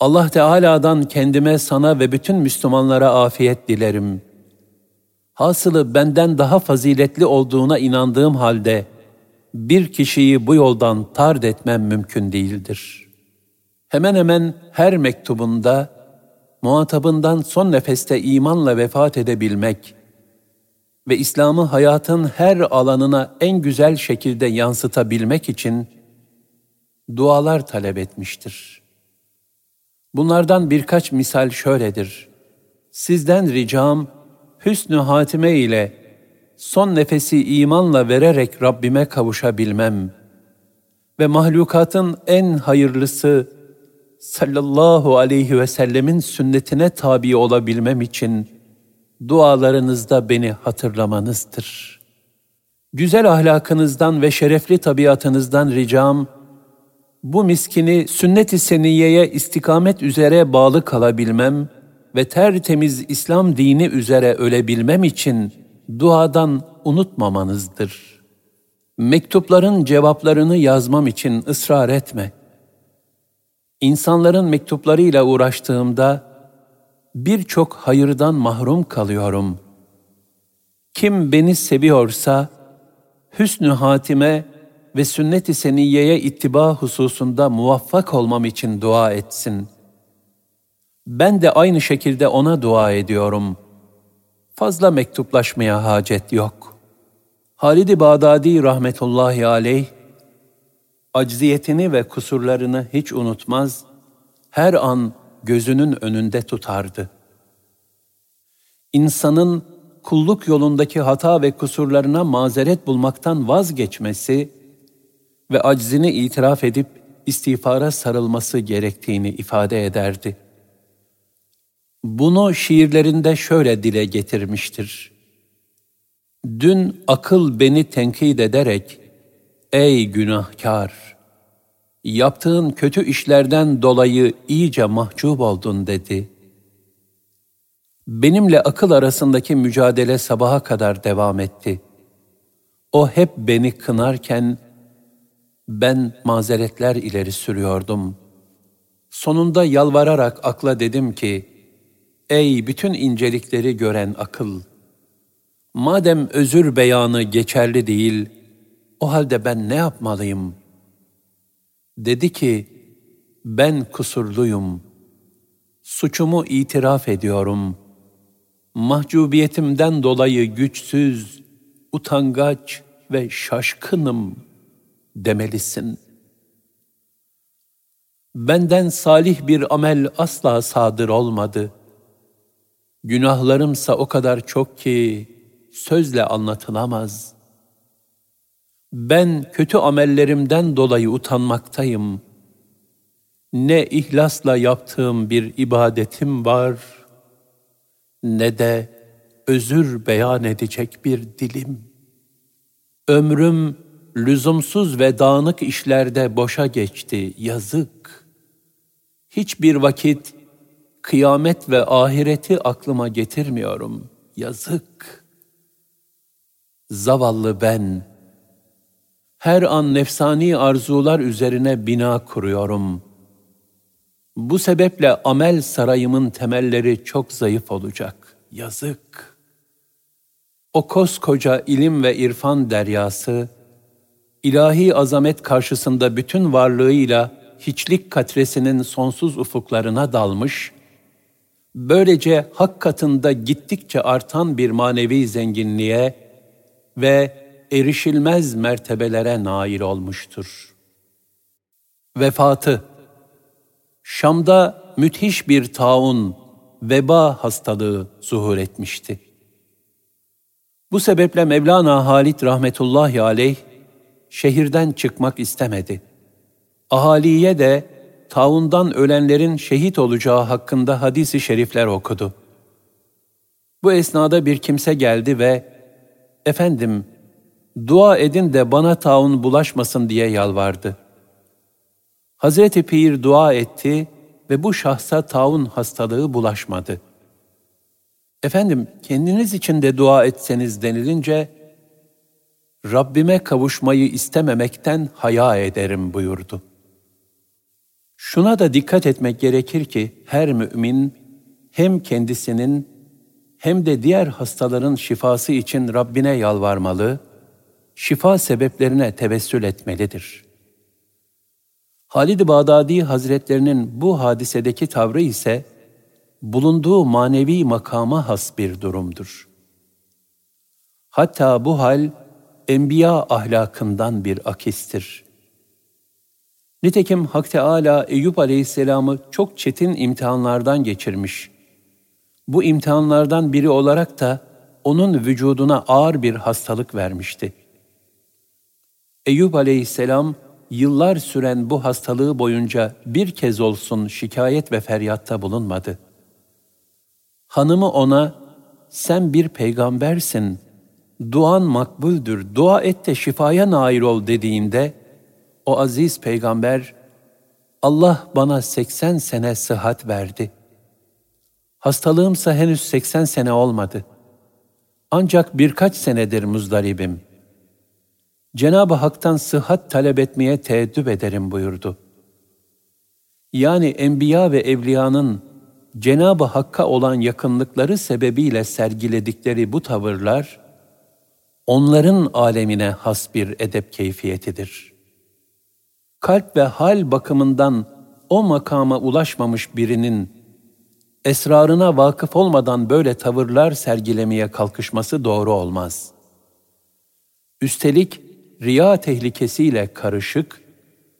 [0.00, 4.22] Allah Teala'dan kendime, sana ve bütün Müslümanlara afiyet dilerim.
[5.34, 8.86] Hasılı benden daha faziletli olduğuna inandığım halde,
[9.54, 13.08] bir kişiyi bu yoldan tard etmem mümkün değildir.
[13.88, 15.88] Hemen hemen her mektubunda,
[16.62, 19.97] muhatabından son nefeste imanla vefat edebilmek
[21.08, 25.86] ve İslam'ı hayatın her alanına en güzel şekilde yansıtabilmek için
[27.16, 28.82] dualar talep etmiştir.
[30.14, 32.28] Bunlardan birkaç misal şöyledir.
[32.90, 34.06] Sizden ricam,
[34.66, 35.92] hüsnü hatime ile
[36.56, 40.10] son nefesi imanla vererek Rabbime kavuşabilmem
[41.20, 43.48] ve mahlukatın en hayırlısı
[44.20, 48.57] sallallahu aleyhi ve sellemin sünnetine tabi olabilmem için
[49.28, 51.98] dualarınızda beni hatırlamanızdır.
[52.92, 56.26] Güzel ahlakınızdan ve şerefli tabiatınızdan ricam,
[57.22, 61.68] bu miskini sünnet-i seniyeye istikamet üzere bağlı kalabilmem
[62.14, 65.52] ve tertemiz İslam dini üzere ölebilmem için
[65.98, 68.20] duadan unutmamanızdır.
[68.98, 72.32] Mektupların cevaplarını yazmam için ısrar etme.
[73.80, 76.27] İnsanların mektuplarıyla uğraştığımda
[77.14, 79.58] birçok hayırdan mahrum kalıyorum.
[80.94, 82.48] Kim beni seviyorsa
[83.38, 84.44] hüsnü hatime
[84.96, 89.68] ve sünnet-i seniyeye ittiba hususunda muvaffak olmam için dua etsin.
[91.06, 93.56] Ben de aynı şekilde ona dua ediyorum.
[94.54, 96.76] Fazla mektuplaşmaya hacet yok.
[97.56, 99.86] Halid-i Bağdadi rahmetullahi aleyh,
[101.14, 103.84] acziyetini ve kusurlarını hiç unutmaz,
[104.50, 105.12] her an
[105.44, 107.10] gözünün önünde tutardı.
[108.92, 109.62] İnsanın
[110.02, 114.50] kulluk yolundaki hata ve kusurlarına mazeret bulmaktan vazgeçmesi
[115.50, 116.86] ve aczini itiraf edip
[117.26, 120.36] istiğfara sarılması gerektiğini ifade ederdi.
[122.04, 125.12] Bunu şiirlerinde şöyle dile getirmiştir.
[126.60, 129.00] Dün akıl beni tenkit ederek,
[129.72, 131.16] ey günahkar,
[132.16, 136.28] yaptığın kötü işlerden dolayı iyice mahcup oldun dedi.
[138.06, 141.80] Benimle akıl arasındaki mücadele sabaha kadar devam etti.
[142.92, 144.58] O hep beni kınarken
[145.68, 148.16] ben mazeretler ileri sürüyordum.
[149.10, 151.48] Sonunda yalvararak akla dedim ki,
[152.30, 154.60] Ey bütün incelikleri gören akıl!
[155.74, 158.28] Madem özür beyanı geçerli değil,
[159.00, 160.67] o halde ben ne yapmalıyım?''
[161.98, 162.66] Dedi ki,
[163.44, 164.82] ben kusurluyum.
[165.82, 167.76] Suçumu itiraf ediyorum.
[168.74, 171.42] Mahcubiyetimden dolayı güçsüz,
[171.92, 174.36] utangaç ve şaşkınım
[175.16, 175.98] demelisin.
[178.34, 181.72] Benden salih bir amel asla sadır olmadı.
[183.04, 185.28] Günahlarımsa o kadar çok ki
[185.72, 187.37] sözle anlatılamaz.''
[188.92, 192.20] Ben kötü amellerimden dolayı utanmaktayım.
[193.52, 196.78] Ne ihlasla yaptığım bir ibadetim var,
[198.22, 198.88] ne de
[199.46, 201.84] özür beyan edecek bir dilim.
[203.08, 203.76] Ömrüm
[204.16, 208.28] lüzumsuz ve dağınık işlerde boşa geçti, yazık.
[209.30, 210.34] Hiçbir vakit
[211.02, 215.24] kıyamet ve ahireti aklıma getirmiyorum, yazık.
[216.90, 218.02] Zavallı ben,
[219.38, 223.02] her an nefsani arzular üzerine bina kuruyorum.
[224.36, 228.36] Bu sebeple amel sarayımın temelleri çok zayıf olacak.
[228.52, 229.36] Yazık.
[230.72, 233.48] O koskoca ilim ve irfan deryası,
[234.42, 240.72] ilahi azamet karşısında bütün varlığıyla hiçlik katresinin sonsuz ufuklarına dalmış,
[241.74, 246.14] böylece hak katında gittikçe artan bir manevi zenginliğe
[246.96, 250.74] ve erişilmez mertebelere nail olmuştur.
[252.16, 252.84] Vefatı
[254.02, 256.36] Şam'da müthiş bir taun,
[256.82, 259.20] veba hastalığı zuhur etmişti.
[260.92, 263.56] Bu sebeple Mevlana Halit rahmetullahi aleyh
[264.30, 266.02] şehirden çıkmak istemedi.
[266.90, 267.84] Ahaliye de
[268.28, 272.34] taundan ölenlerin şehit olacağı hakkında hadisi şerifler okudu.
[273.82, 275.64] Bu esnada bir kimse geldi ve
[276.46, 277.04] "Efendim,
[277.86, 280.96] dua edin de bana taun bulaşmasın." diye yalvardı.
[282.36, 284.08] Hazreti Pir dua etti
[284.50, 287.00] ve bu şahsa taun hastalığı bulaşmadı.
[288.42, 291.48] Efendim kendiniz için de dua etseniz denilince
[292.92, 296.62] Rabbime kavuşmayı istememekten haya ederim buyurdu.
[298.16, 301.14] Şuna da dikkat etmek gerekir ki her mümin
[301.70, 302.88] hem kendisinin
[303.58, 307.20] hem de diğer hastaların şifası için Rabbine yalvarmalı,
[307.98, 310.44] şifa sebeplerine tevessül etmelidir.
[312.06, 315.64] Halid-i Bağdadi Hazretlerinin bu hadisedeki tavrı ise
[316.42, 319.48] bulunduğu manevi makama has bir durumdur.
[321.10, 322.10] Hatta bu hal
[322.68, 325.24] enbiya ahlakından bir akistir.
[326.82, 331.50] Nitekim Hak Teala Eyüp Aleyhisselam'ı çok çetin imtihanlardan geçirmiş.
[332.48, 334.40] Bu imtihanlardan biri olarak da
[334.84, 337.52] onun vücuduna ağır bir hastalık vermişti.
[339.28, 340.34] Eyüp Aleyhisselam
[340.70, 345.98] yıllar süren bu hastalığı boyunca bir kez olsun şikayet ve feryatta bulunmadı.
[347.46, 348.34] Hanımı ona,
[348.88, 350.58] sen bir peygambersin,
[351.32, 354.94] duan makbuldür, dua et de şifaya nail ol dediğinde,
[355.66, 356.94] o aziz peygamber,
[357.82, 360.50] Allah bana 80 sene sıhhat verdi.
[361.78, 364.04] Hastalığımsa henüz 80 sene olmadı.
[365.10, 367.27] Ancak birkaç senedir muzdaribim.
[368.56, 371.96] Cenab-ı Hak'tan sıhhat talep etmeye teeddüp ederim buyurdu.
[373.52, 375.42] Yani enbiya ve evliyanın
[375.98, 380.60] Cenab-ı Hakk'a olan yakınlıkları sebebiyle sergiledikleri bu tavırlar,
[381.66, 384.92] onların alemine has bir edep keyfiyetidir.
[386.20, 387.86] Kalp ve hal bakımından
[388.28, 390.30] o makama ulaşmamış birinin
[391.24, 396.10] esrarına vakıf olmadan böyle tavırlar sergilemeye kalkışması doğru olmaz.
[397.60, 398.27] Üstelik
[398.62, 400.62] riya tehlikesiyle karışık,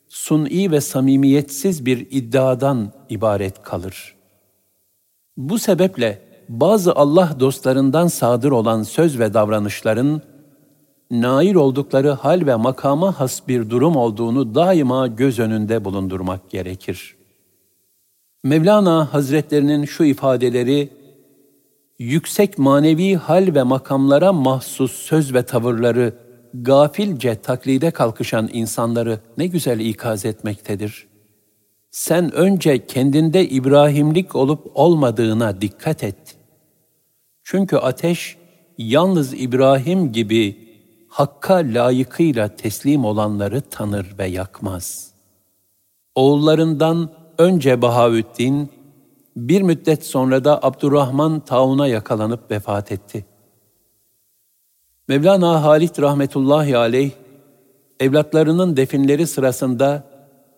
[0.09, 4.15] suni ve samimiyetsiz bir iddiadan ibaret kalır.
[5.37, 10.23] Bu sebeple bazı Allah dostlarından sadır olan söz ve davranışların
[11.11, 17.17] nail oldukları hal ve makama has bir durum olduğunu daima göz önünde bulundurmak gerekir.
[18.45, 20.89] Mevlana Hazretlerinin şu ifadeleri
[21.99, 29.81] yüksek manevi hal ve makamlara mahsus söz ve tavırları gafilce taklide kalkışan insanları ne güzel
[29.81, 31.09] ikaz etmektedir.
[31.91, 36.37] Sen önce kendinde İbrahimlik olup olmadığına dikkat et.
[37.45, 38.37] Çünkü ateş
[38.79, 40.69] yalnız İbrahim gibi
[41.09, 45.13] Hakka layıkıyla teslim olanları tanır ve yakmaz.
[46.15, 48.71] Oğullarından önce Bahaüddin,
[49.37, 53.25] bir müddet sonra da Abdurrahman tauna yakalanıp vefat etti.
[55.09, 57.11] Mevlana Halit rahmetullahi aleyh,
[58.01, 60.05] evlatlarının definleri sırasında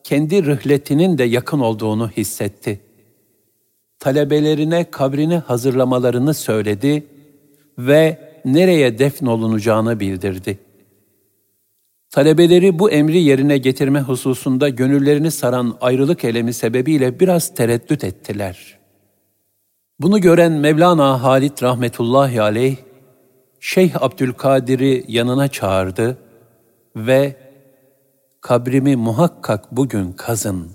[0.05, 2.81] kendi rıhletinin de yakın olduğunu hissetti.
[3.99, 7.07] Talebelerine kabrini hazırlamalarını söyledi
[7.79, 10.59] ve nereye defnolunacağını bildirdi.
[12.11, 18.79] Talebeleri bu emri yerine getirme hususunda gönüllerini saran ayrılık elemi sebebiyle biraz tereddüt ettiler.
[20.01, 22.77] Bunu gören Mevlana Halit rahmetullahi aleyh,
[23.61, 26.19] Şeyh Abdülkadir'i yanına çağırdı
[26.97, 27.37] ve
[28.41, 30.71] kabrimi muhakkak bugün kazın.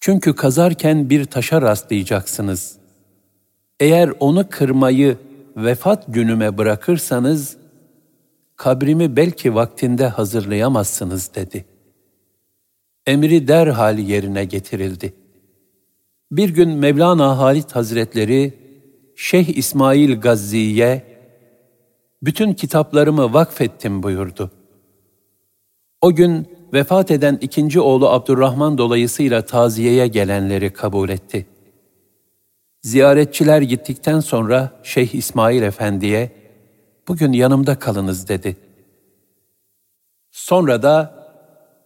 [0.00, 2.78] Çünkü kazarken bir taşa rastlayacaksınız.
[3.80, 5.16] Eğer onu kırmayı
[5.56, 7.56] vefat günüme bırakırsanız,
[8.56, 11.64] kabrimi belki vaktinde hazırlayamazsınız dedi.
[13.06, 15.14] Emri derhal yerine getirildi.
[16.30, 18.54] Bir gün Mevlana Halit Hazretleri,
[19.16, 21.15] Şeyh İsmail Gazzi'ye,
[22.22, 24.50] bütün kitaplarımı vakfettim buyurdu.
[26.00, 31.56] O gün vefat eden ikinci oğlu Abdurrahman dolayısıyla taziyeye gelenleri kabul etti.''
[32.86, 36.30] Ziyaretçiler gittikten sonra Şeyh İsmail Efendi'ye,
[37.08, 38.56] bugün yanımda kalınız dedi.
[40.30, 41.26] Sonra da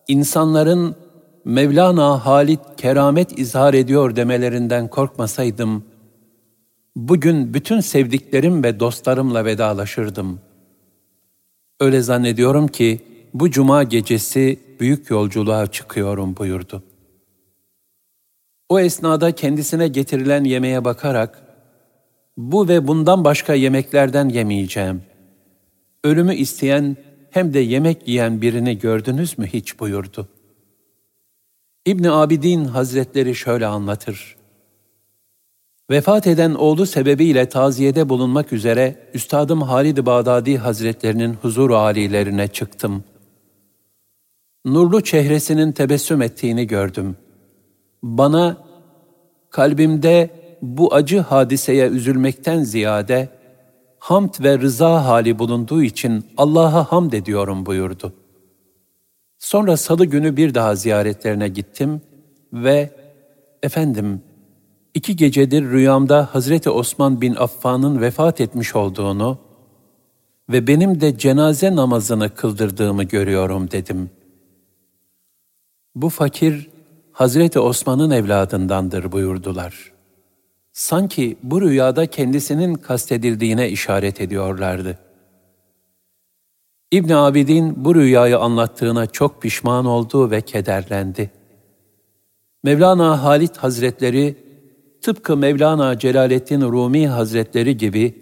[0.08, 0.96] insanların
[1.44, 5.84] Mevlana Halit keramet izhar ediyor demelerinden korkmasaydım,
[6.96, 10.40] bugün bütün sevdiklerim ve dostlarımla vedalaşırdım.
[11.80, 13.00] Öyle zannediyorum ki
[13.34, 16.82] bu cuma gecesi büyük yolculuğa çıkıyorum buyurdu.
[18.68, 21.42] O esnada kendisine getirilen yemeğe bakarak,
[22.36, 25.02] bu ve bundan başka yemeklerden yemeyeceğim.
[26.04, 26.96] Ölümü isteyen
[27.30, 30.28] hem de yemek yiyen birini gördünüz mü hiç buyurdu.
[31.86, 34.36] İbn Abidin Hazretleri şöyle anlatır.
[35.90, 43.04] Vefat eden oğlu sebebiyle taziyede bulunmak üzere Üstadım Halid Bağdadi Hazretlerinin huzur alilerine çıktım.
[44.64, 47.16] Nurlu çehresinin tebessüm ettiğini gördüm.
[48.02, 48.56] Bana
[49.50, 50.30] kalbimde
[50.62, 53.28] bu acı hadiseye üzülmekten ziyade
[53.98, 58.12] hamd ve rıza hali bulunduğu için Allah'a hamd ediyorum buyurdu.
[59.38, 62.00] Sonra salı günü bir daha ziyaretlerine gittim
[62.52, 62.90] ve
[63.62, 64.22] efendim
[64.94, 69.38] iki gecedir rüyamda Hazreti Osman bin Affan'ın vefat etmiş olduğunu
[70.48, 74.10] ve benim de cenaze namazını kıldırdığımı görüyorum dedim.
[75.94, 76.68] Bu fakir
[77.12, 79.92] Hazreti Osman'ın evladındandır buyurdular.
[80.72, 84.98] Sanki bu rüyada kendisinin kastedildiğine işaret ediyorlardı.
[86.92, 91.30] İbn Abidin bu rüyayı anlattığına çok pişman oldu ve kederlendi.
[92.64, 94.49] Mevlana Halit Hazretleri
[95.02, 98.14] tıpkı Mevlana Celaleddin Rumi Hazretleri gibi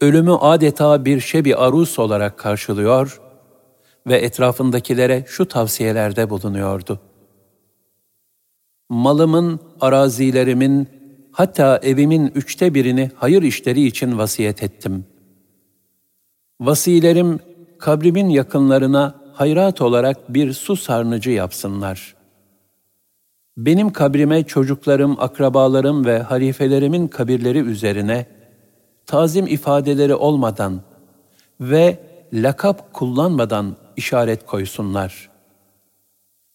[0.00, 3.20] ölümü adeta bir şebi arus olarak karşılıyor
[4.06, 7.00] ve etrafındakilere şu tavsiyelerde bulunuyordu.
[8.88, 10.88] Malımın, arazilerimin,
[11.32, 15.04] hatta evimin üçte birini hayır işleri için vasiyet ettim.
[16.60, 17.40] Vasilerim,
[17.78, 22.15] kabrimin yakınlarına hayrat olarak bir su sarnıcı yapsınlar.
[23.56, 28.26] Benim kabrime çocuklarım, akrabalarım ve halifelerimin kabirleri üzerine
[29.06, 30.80] tazim ifadeleri olmadan
[31.60, 31.98] ve
[32.32, 35.30] lakap kullanmadan işaret koysunlar.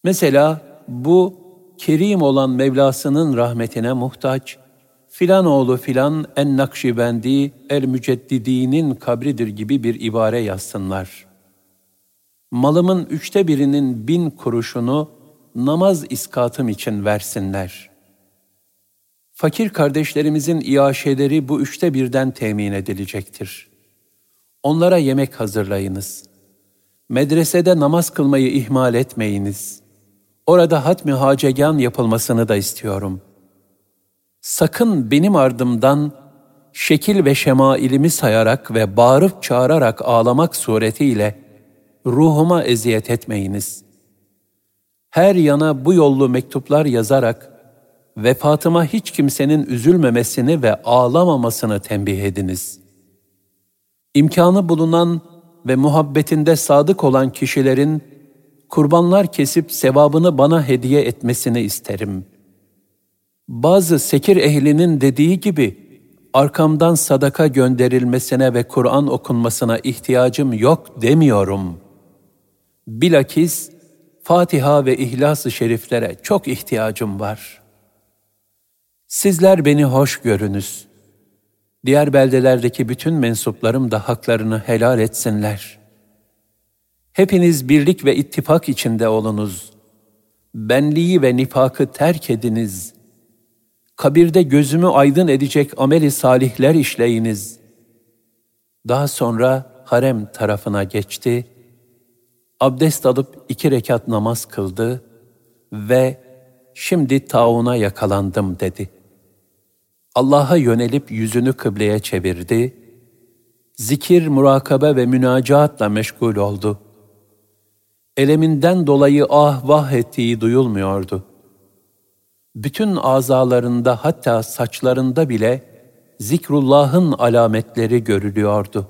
[0.04, 1.34] Mesela bu
[1.78, 4.58] kerim olan Mevlasının rahmetine muhtaç,
[5.10, 11.26] filan oğlu filan en nakşibendi el müceddidinin kabridir gibi bir ibare yazsınlar.
[12.52, 15.10] Malımın üçte birinin bin kuruşunu
[15.56, 17.90] namaz iskatım için versinler.
[19.34, 23.68] Fakir kardeşlerimizin iaşeleri bu üçte birden temin edilecektir.
[24.64, 26.24] Onlara yemek hazırlayınız.
[27.10, 29.82] Medresede namaz kılmayı ihmal etmeyiniz.
[30.46, 33.22] Orada hatmi hacegan yapılmasını da istiyorum.
[34.42, 36.12] Sakın benim ardımdan
[36.74, 41.40] şekil ve şemailimi sayarak ve bağırıp çağırarak ağlamak suretiyle
[42.06, 43.91] ruhuma eziyet etmeyiniz.
[45.12, 47.52] Her yana bu yollu mektuplar yazarak
[48.18, 52.80] vefatıma hiç kimsenin üzülmemesini ve ağlamamasını tembih ediniz.
[54.14, 55.22] İmkanı bulunan
[55.68, 58.02] ve muhabbetinde sadık olan kişilerin
[58.70, 62.26] kurbanlar kesip sevabını bana hediye etmesini isterim.
[63.48, 65.78] Bazı sekir ehlinin dediği gibi
[66.34, 71.78] arkamdan sadaka gönderilmesine ve Kur'an okunmasına ihtiyacım yok demiyorum.
[72.88, 73.81] Bilakis
[74.24, 77.62] Fatiha ve İhlas-ı Şeriflere çok ihtiyacım var.
[79.08, 80.88] Sizler beni hoş görünüz.
[81.86, 85.80] Diğer beldelerdeki bütün mensuplarım da haklarını helal etsinler.
[87.14, 89.74] Hepiniz birlik ve ittifak içinde olunuz.
[90.56, 92.94] Benliği ve nifakı terk ediniz.
[93.96, 97.60] Kabirde gözümü aydın edecek ameli salihler işleyiniz.
[98.88, 101.48] Daha sonra harem tarafına geçti
[102.62, 105.04] abdest alıp iki rekat namaz kıldı
[105.74, 106.22] ve
[106.74, 108.90] şimdi tauna yakalandım dedi.
[110.16, 112.78] Allah'a yönelip yüzünü kıbleye çevirdi,
[113.76, 116.80] zikir, murakabe ve münacaatla meşgul oldu.
[118.18, 121.24] Eleminden dolayı ah vah ettiği duyulmuyordu.
[122.56, 125.64] Bütün azalarında hatta saçlarında bile
[126.20, 128.88] zikrullahın alametleri görülüyordu.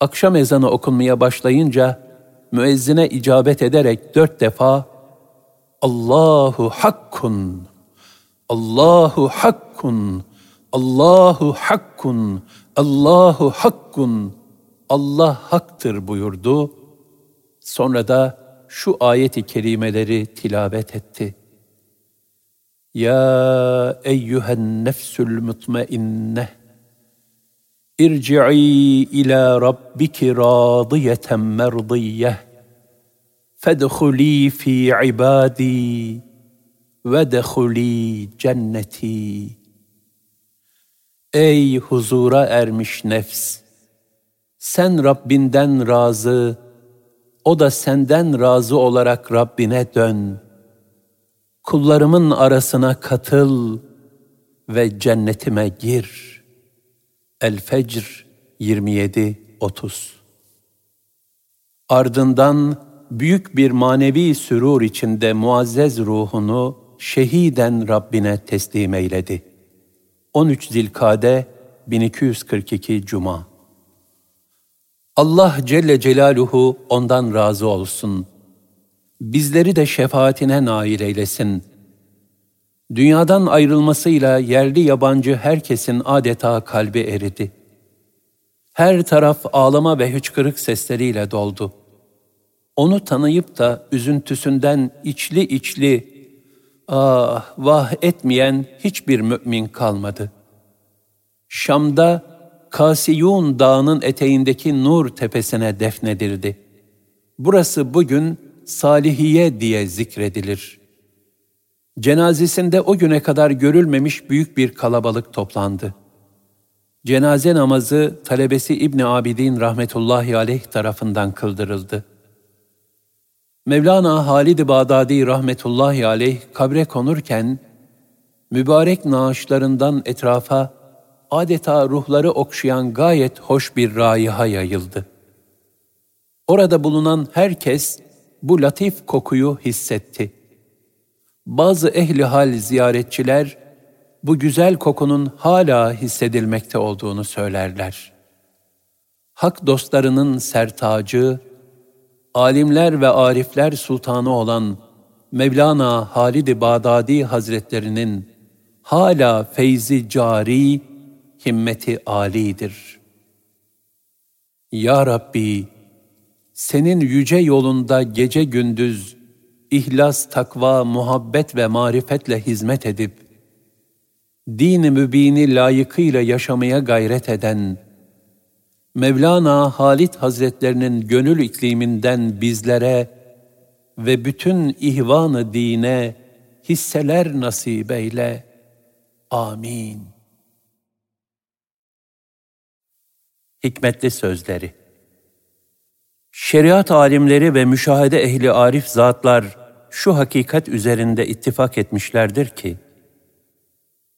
[0.00, 2.09] Akşam ezanı okunmaya başlayınca
[2.52, 4.86] müezzine icabet ederek dört defa
[5.82, 7.68] Allahu hakkun,
[8.48, 10.24] Allahu hakkun,
[10.72, 12.42] Allahu hakkun,
[12.76, 14.34] Allahu hakkun,
[14.88, 16.72] Allah haktır buyurdu.
[17.60, 21.34] Sonra da şu ayeti kerimeleri tilavet etti.
[22.94, 26.59] Ya eyyühen nefsül mutmainneh
[28.00, 32.38] irci'i ila rabbiki radiyeten merdiyeh
[33.62, 36.22] fedhuli fi ibadi
[37.06, 39.48] ve dehuli cenneti.
[41.32, 43.60] Ey huzura ermiş nefs!
[44.58, 46.56] Sen Rabbinden razı,
[47.44, 50.40] o da senden razı olarak Rabbine dön.
[51.64, 53.78] Kullarımın arasına katıl
[54.68, 56.29] ve cennetime gir.''
[57.40, 58.26] El-Fecr
[58.60, 59.34] 27-30
[61.88, 62.76] Ardından
[63.10, 69.42] büyük bir manevi sürur içinde muazzez ruhunu şehiden Rabbine teslim eyledi.
[70.32, 71.46] 13 Zilkade
[71.86, 73.46] 1242 Cuma
[75.16, 78.26] Allah Celle Celaluhu ondan razı olsun.
[79.20, 81.69] Bizleri de şefaatine nail eylesin.
[82.94, 87.52] Dünyadan ayrılmasıyla yerli yabancı herkesin adeta kalbi eridi.
[88.72, 91.72] Her taraf ağlama ve hıçkırık sesleriyle doldu.
[92.76, 96.20] Onu tanıyıp da üzüntüsünden içli içli
[96.88, 100.32] ah vah etmeyen hiçbir mümin kalmadı.
[101.48, 102.22] Şam'da
[102.70, 106.56] Kasiyun dağının eteğindeki Nur tepesine defnedildi.
[107.38, 110.79] Burası bugün Salihiye diye zikredilir.
[112.00, 115.94] Cenazesinde o güne kadar görülmemiş büyük bir kalabalık toplandı.
[117.06, 122.04] Cenaze namazı talebesi İbni Abidin rahmetullahi aleyh tarafından kıldırıldı.
[123.66, 127.58] Mevlana Halid-i Bağdadi rahmetullahi aleyh kabre konurken,
[128.50, 130.74] mübarek naaşlarından etrafa
[131.30, 135.06] adeta ruhları okşayan gayet hoş bir raiha yayıldı.
[136.46, 137.98] Orada bulunan herkes
[138.42, 140.39] bu latif kokuyu hissetti.
[141.46, 143.58] Bazı ehli hal ziyaretçiler
[144.22, 148.12] bu güzel kokunun hala hissedilmekte olduğunu söylerler.
[149.34, 151.40] Hak dostlarının sertacı,
[152.34, 154.78] alimler ve arifler sultanı olan
[155.32, 158.28] Mevlana Halid-i Bağdadi Hazretlerinin
[158.82, 160.80] hala feyzi cari,
[161.46, 163.00] himmeti alidir.
[164.72, 165.68] Ya Rabbi,
[166.52, 169.16] senin yüce yolunda gece gündüz
[169.70, 173.12] ihlas, takva, muhabbet ve marifetle hizmet edip
[174.48, 177.78] din-i mübini layıkıyla yaşamaya gayret eden
[178.94, 183.08] Mevlana Halit Hazretlerinin gönül ikliminden bizlere
[183.98, 186.14] ve bütün ihvanı dine
[186.68, 188.44] hisseler nasip eyle.
[189.30, 190.02] Amin.
[193.64, 194.72] Hikmetli Sözleri
[196.32, 199.59] Şeriat alimleri ve müşahede ehli arif zatlar
[199.90, 202.76] şu hakikat üzerinde ittifak etmişlerdir ki,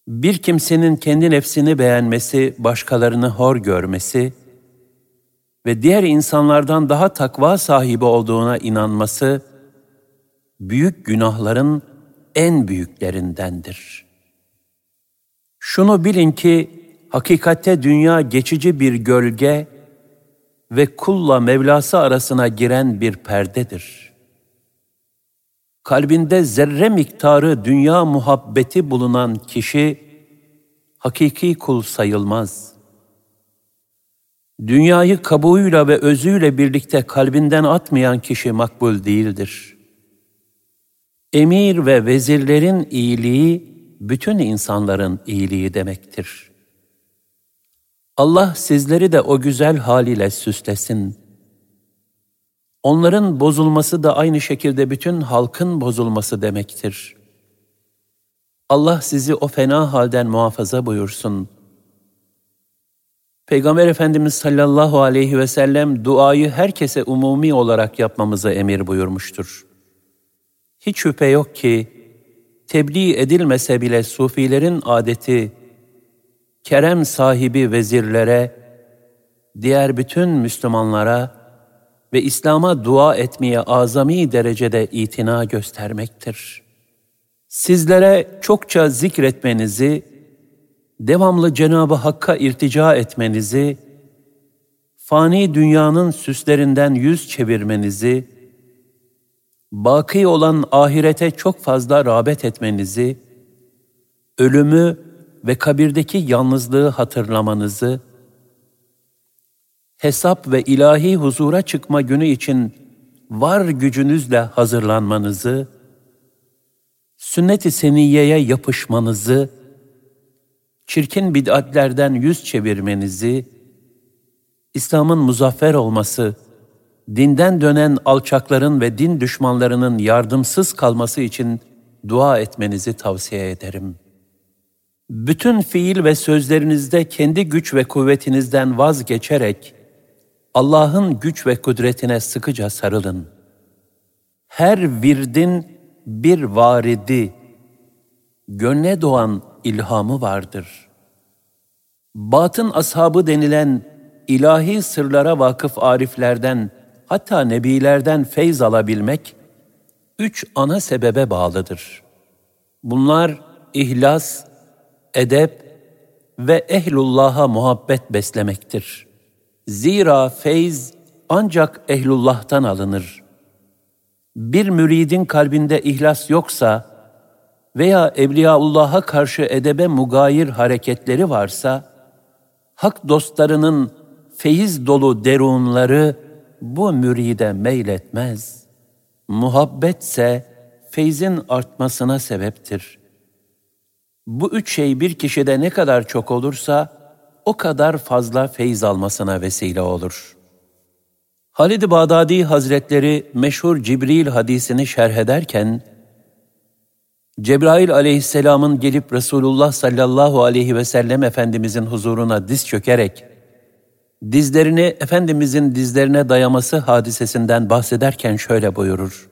[0.08, 4.32] bir kimsenin kendi nefsini beğenmesi, başkalarını hor görmesi
[5.66, 9.42] ve diğer insanlardan daha takva sahibi olduğuna inanması,
[10.60, 11.82] büyük günahların
[12.34, 14.04] en büyüklerindendir.
[15.58, 16.70] Şunu bilin ki,
[17.10, 19.66] hakikatte dünya geçici bir gölge
[20.70, 24.11] ve kulla Mevlası arasına giren bir perdedir.
[25.84, 30.00] Kalbinde zerre miktarı dünya muhabbeti bulunan kişi
[30.98, 32.72] hakiki kul sayılmaz.
[34.66, 39.78] Dünyayı kabuğuyla ve özüyle birlikte kalbinden atmayan kişi makbul değildir.
[41.32, 46.52] Emir ve vezirlerin iyiliği bütün insanların iyiliği demektir.''
[48.16, 51.21] Allah sizleri de o güzel haliyle süslesin.
[52.82, 57.16] Onların bozulması da aynı şekilde bütün halkın bozulması demektir.
[58.68, 61.48] Allah sizi o fena halden muhafaza buyursun.
[63.46, 69.66] Peygamber Efendimiz sallallahu aleyhi ve sellem duayı herkese umumi olarak yapmamızı emir buyurmuştur.
[70.80, 71.88] Hiç şüphe yok ki
[72.66, 75.52] tebliğ edilmese bile sufilerin adeti
[76.62, 78.56] kerem sahibi vezirlere,
[79.60, 81.41] diğer bütün Müslümanlara
[82.12, 86.62] ve İslam'a dua etmeye azami derecede itina göstermektir.
[87.48, 90.02] Sizlere çokça zikretmenizi,
[91.00, 93.78] devamlı Cenab-ı Hakk'a irtica etmenizi,
[94.96, 98.24] fani dünyanın süslerinden yüz çevirmenizi,
[99.72, 103.16] baki olan ahirete çok fazla rağbet etmenizi,
[104.38, 104.98] ölümü
[105.44, 108.00] ve kabirdeki yalnızlığı hatırlamanızı,
[110.02, 112.72] hesap ve ilahi huzura çıkma günü için
[113.30, 115.68] var gücünüzle hazırlanmanızı,
[117.16, 119.50] sünnet-i seniyeye yapışmanızı,
[120.86, 123.46] çirkin bid'atlerden yüz çevirmenizi,
[124.74, 126.36] İslam'ın muzaffer olması,
[127.16, 131.60] dinden dönen alçakların ve din düşmanlarının yardımsız kalması için
[132.08, 133.96] dua etmenizi tavsiye ederim.''
[135.10, 139.74] bütün fiil ve sözlerinizde kendi güç ve kuvvetinizden vazgeçerek
[140.54, 143.28] Allah'ın güç ve kudretine sıkıca sarılın.
[144.48, 147.32] Her virdin bir varidi,
[148.48, 150.88] gönle doğan ilhamı vardır.
[152.14, 153.82] Batın ashabı denilen
[154.28, 156.70] ilahi sırlara vakıf ariflerden,
[157.06, 159.36] hatta nebilerden feyz alabilmek,
[160.18, 162.02] üç ana sebebe bağlıdır.
[162.82, 163.40] Bunlar
[163.74, 164.44] ihlas,
[165.14, 165.78] edep
[166.38, 169.11] ve ehlullah'a muhabbet beslemektir.
[169.66, 170.94] Zira feyz
[171.28, 173.22] ancak ehlullah'tan alınır.
[174.36, 176.86] Bir müridin kalbinde ihlas yoksa
[177.76, 181.84] veya Evliyaullah'a karşı edebe mugayir hareketleri varsa,
[182.74, 183.90] hak dostlarının
[184.36, 186.16] feyiz dolu derunları
[186.60, 188.62] bu müride meyletmez.
[189.28, 190.46] Muhabbetse
[190.90, 192.98] feyzin artmasına sebeptir.
[194.26, 197.01] Bu üç şey bir kişide ne kadar çok olursa,
[197.44, 200.36] o kadar fazla feyz almasına vesile olur.
[201.52, 205.82] Halid-i Bağdadi Hazretleri meşhur Cibril hadisini şerh ederken,
[207.40, 213.24] Cebrail aleyhisselamın gelip Resulullah sallallahu aleyhi ve sellem Efendimizin huzuruna diz çökerek,
[214.32, 219.28] dizlerini Efendimizin dizlerine dayaması hadisesinden bahsederken şöyle buyurur.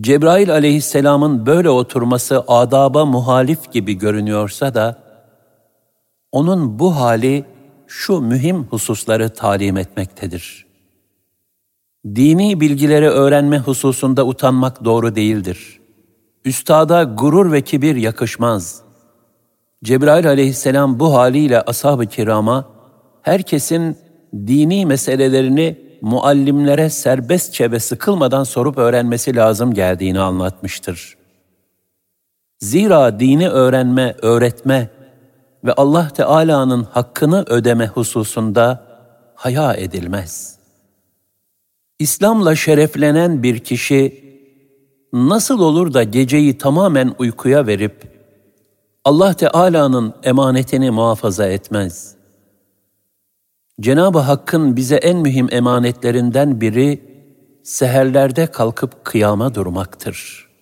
[0.00, 5.03] Cebrail aleyhisselamın böyle oturması adaba muhalif gibi görünüyorsa da,
[6.34, 7.44] onun bu hali
[7.86, 10.66] şu mühim hususları talim etmektedir.
[12.06, 15.80] Dini bilgileri öğrenme hususunda utanmak doğru değildir.
[16.44, 18.82] Üstada gurur ve kibir yakışmaz.
[19.84, 22.68] Cebrail aleyhisselam bu haliyle ashab-ı kirama,
[23.22, 23.96] herkesin
[24.34, 31.16] dini meselelerini muallimlere serbestçe ve sıkılmadan sorup öğrenmesi lazım geldiğini anlatmıştır.
[32.58, 34.90] Zira dini öğrenme, öğretme
[35.64, 38.86] ve Allah Teala'nın hakkını ödeme hususunda
[39.34, 40.58] haya edilmez.
[41.98, 44.24] İslam'la şereflenen bir kişi
[45.12, 48.14] nasıl olur da geceyi tamamen uykuya verip
[49.04, 52.14] Allah Teala'nın emanetini muhafaza etmez?
[53.80, 57.14] Cenab-ı Hakk'ın bize en mühim emanetlerinden biri
[57.64, 60.53] seherlerde kalkıp kıyama durmaktır.''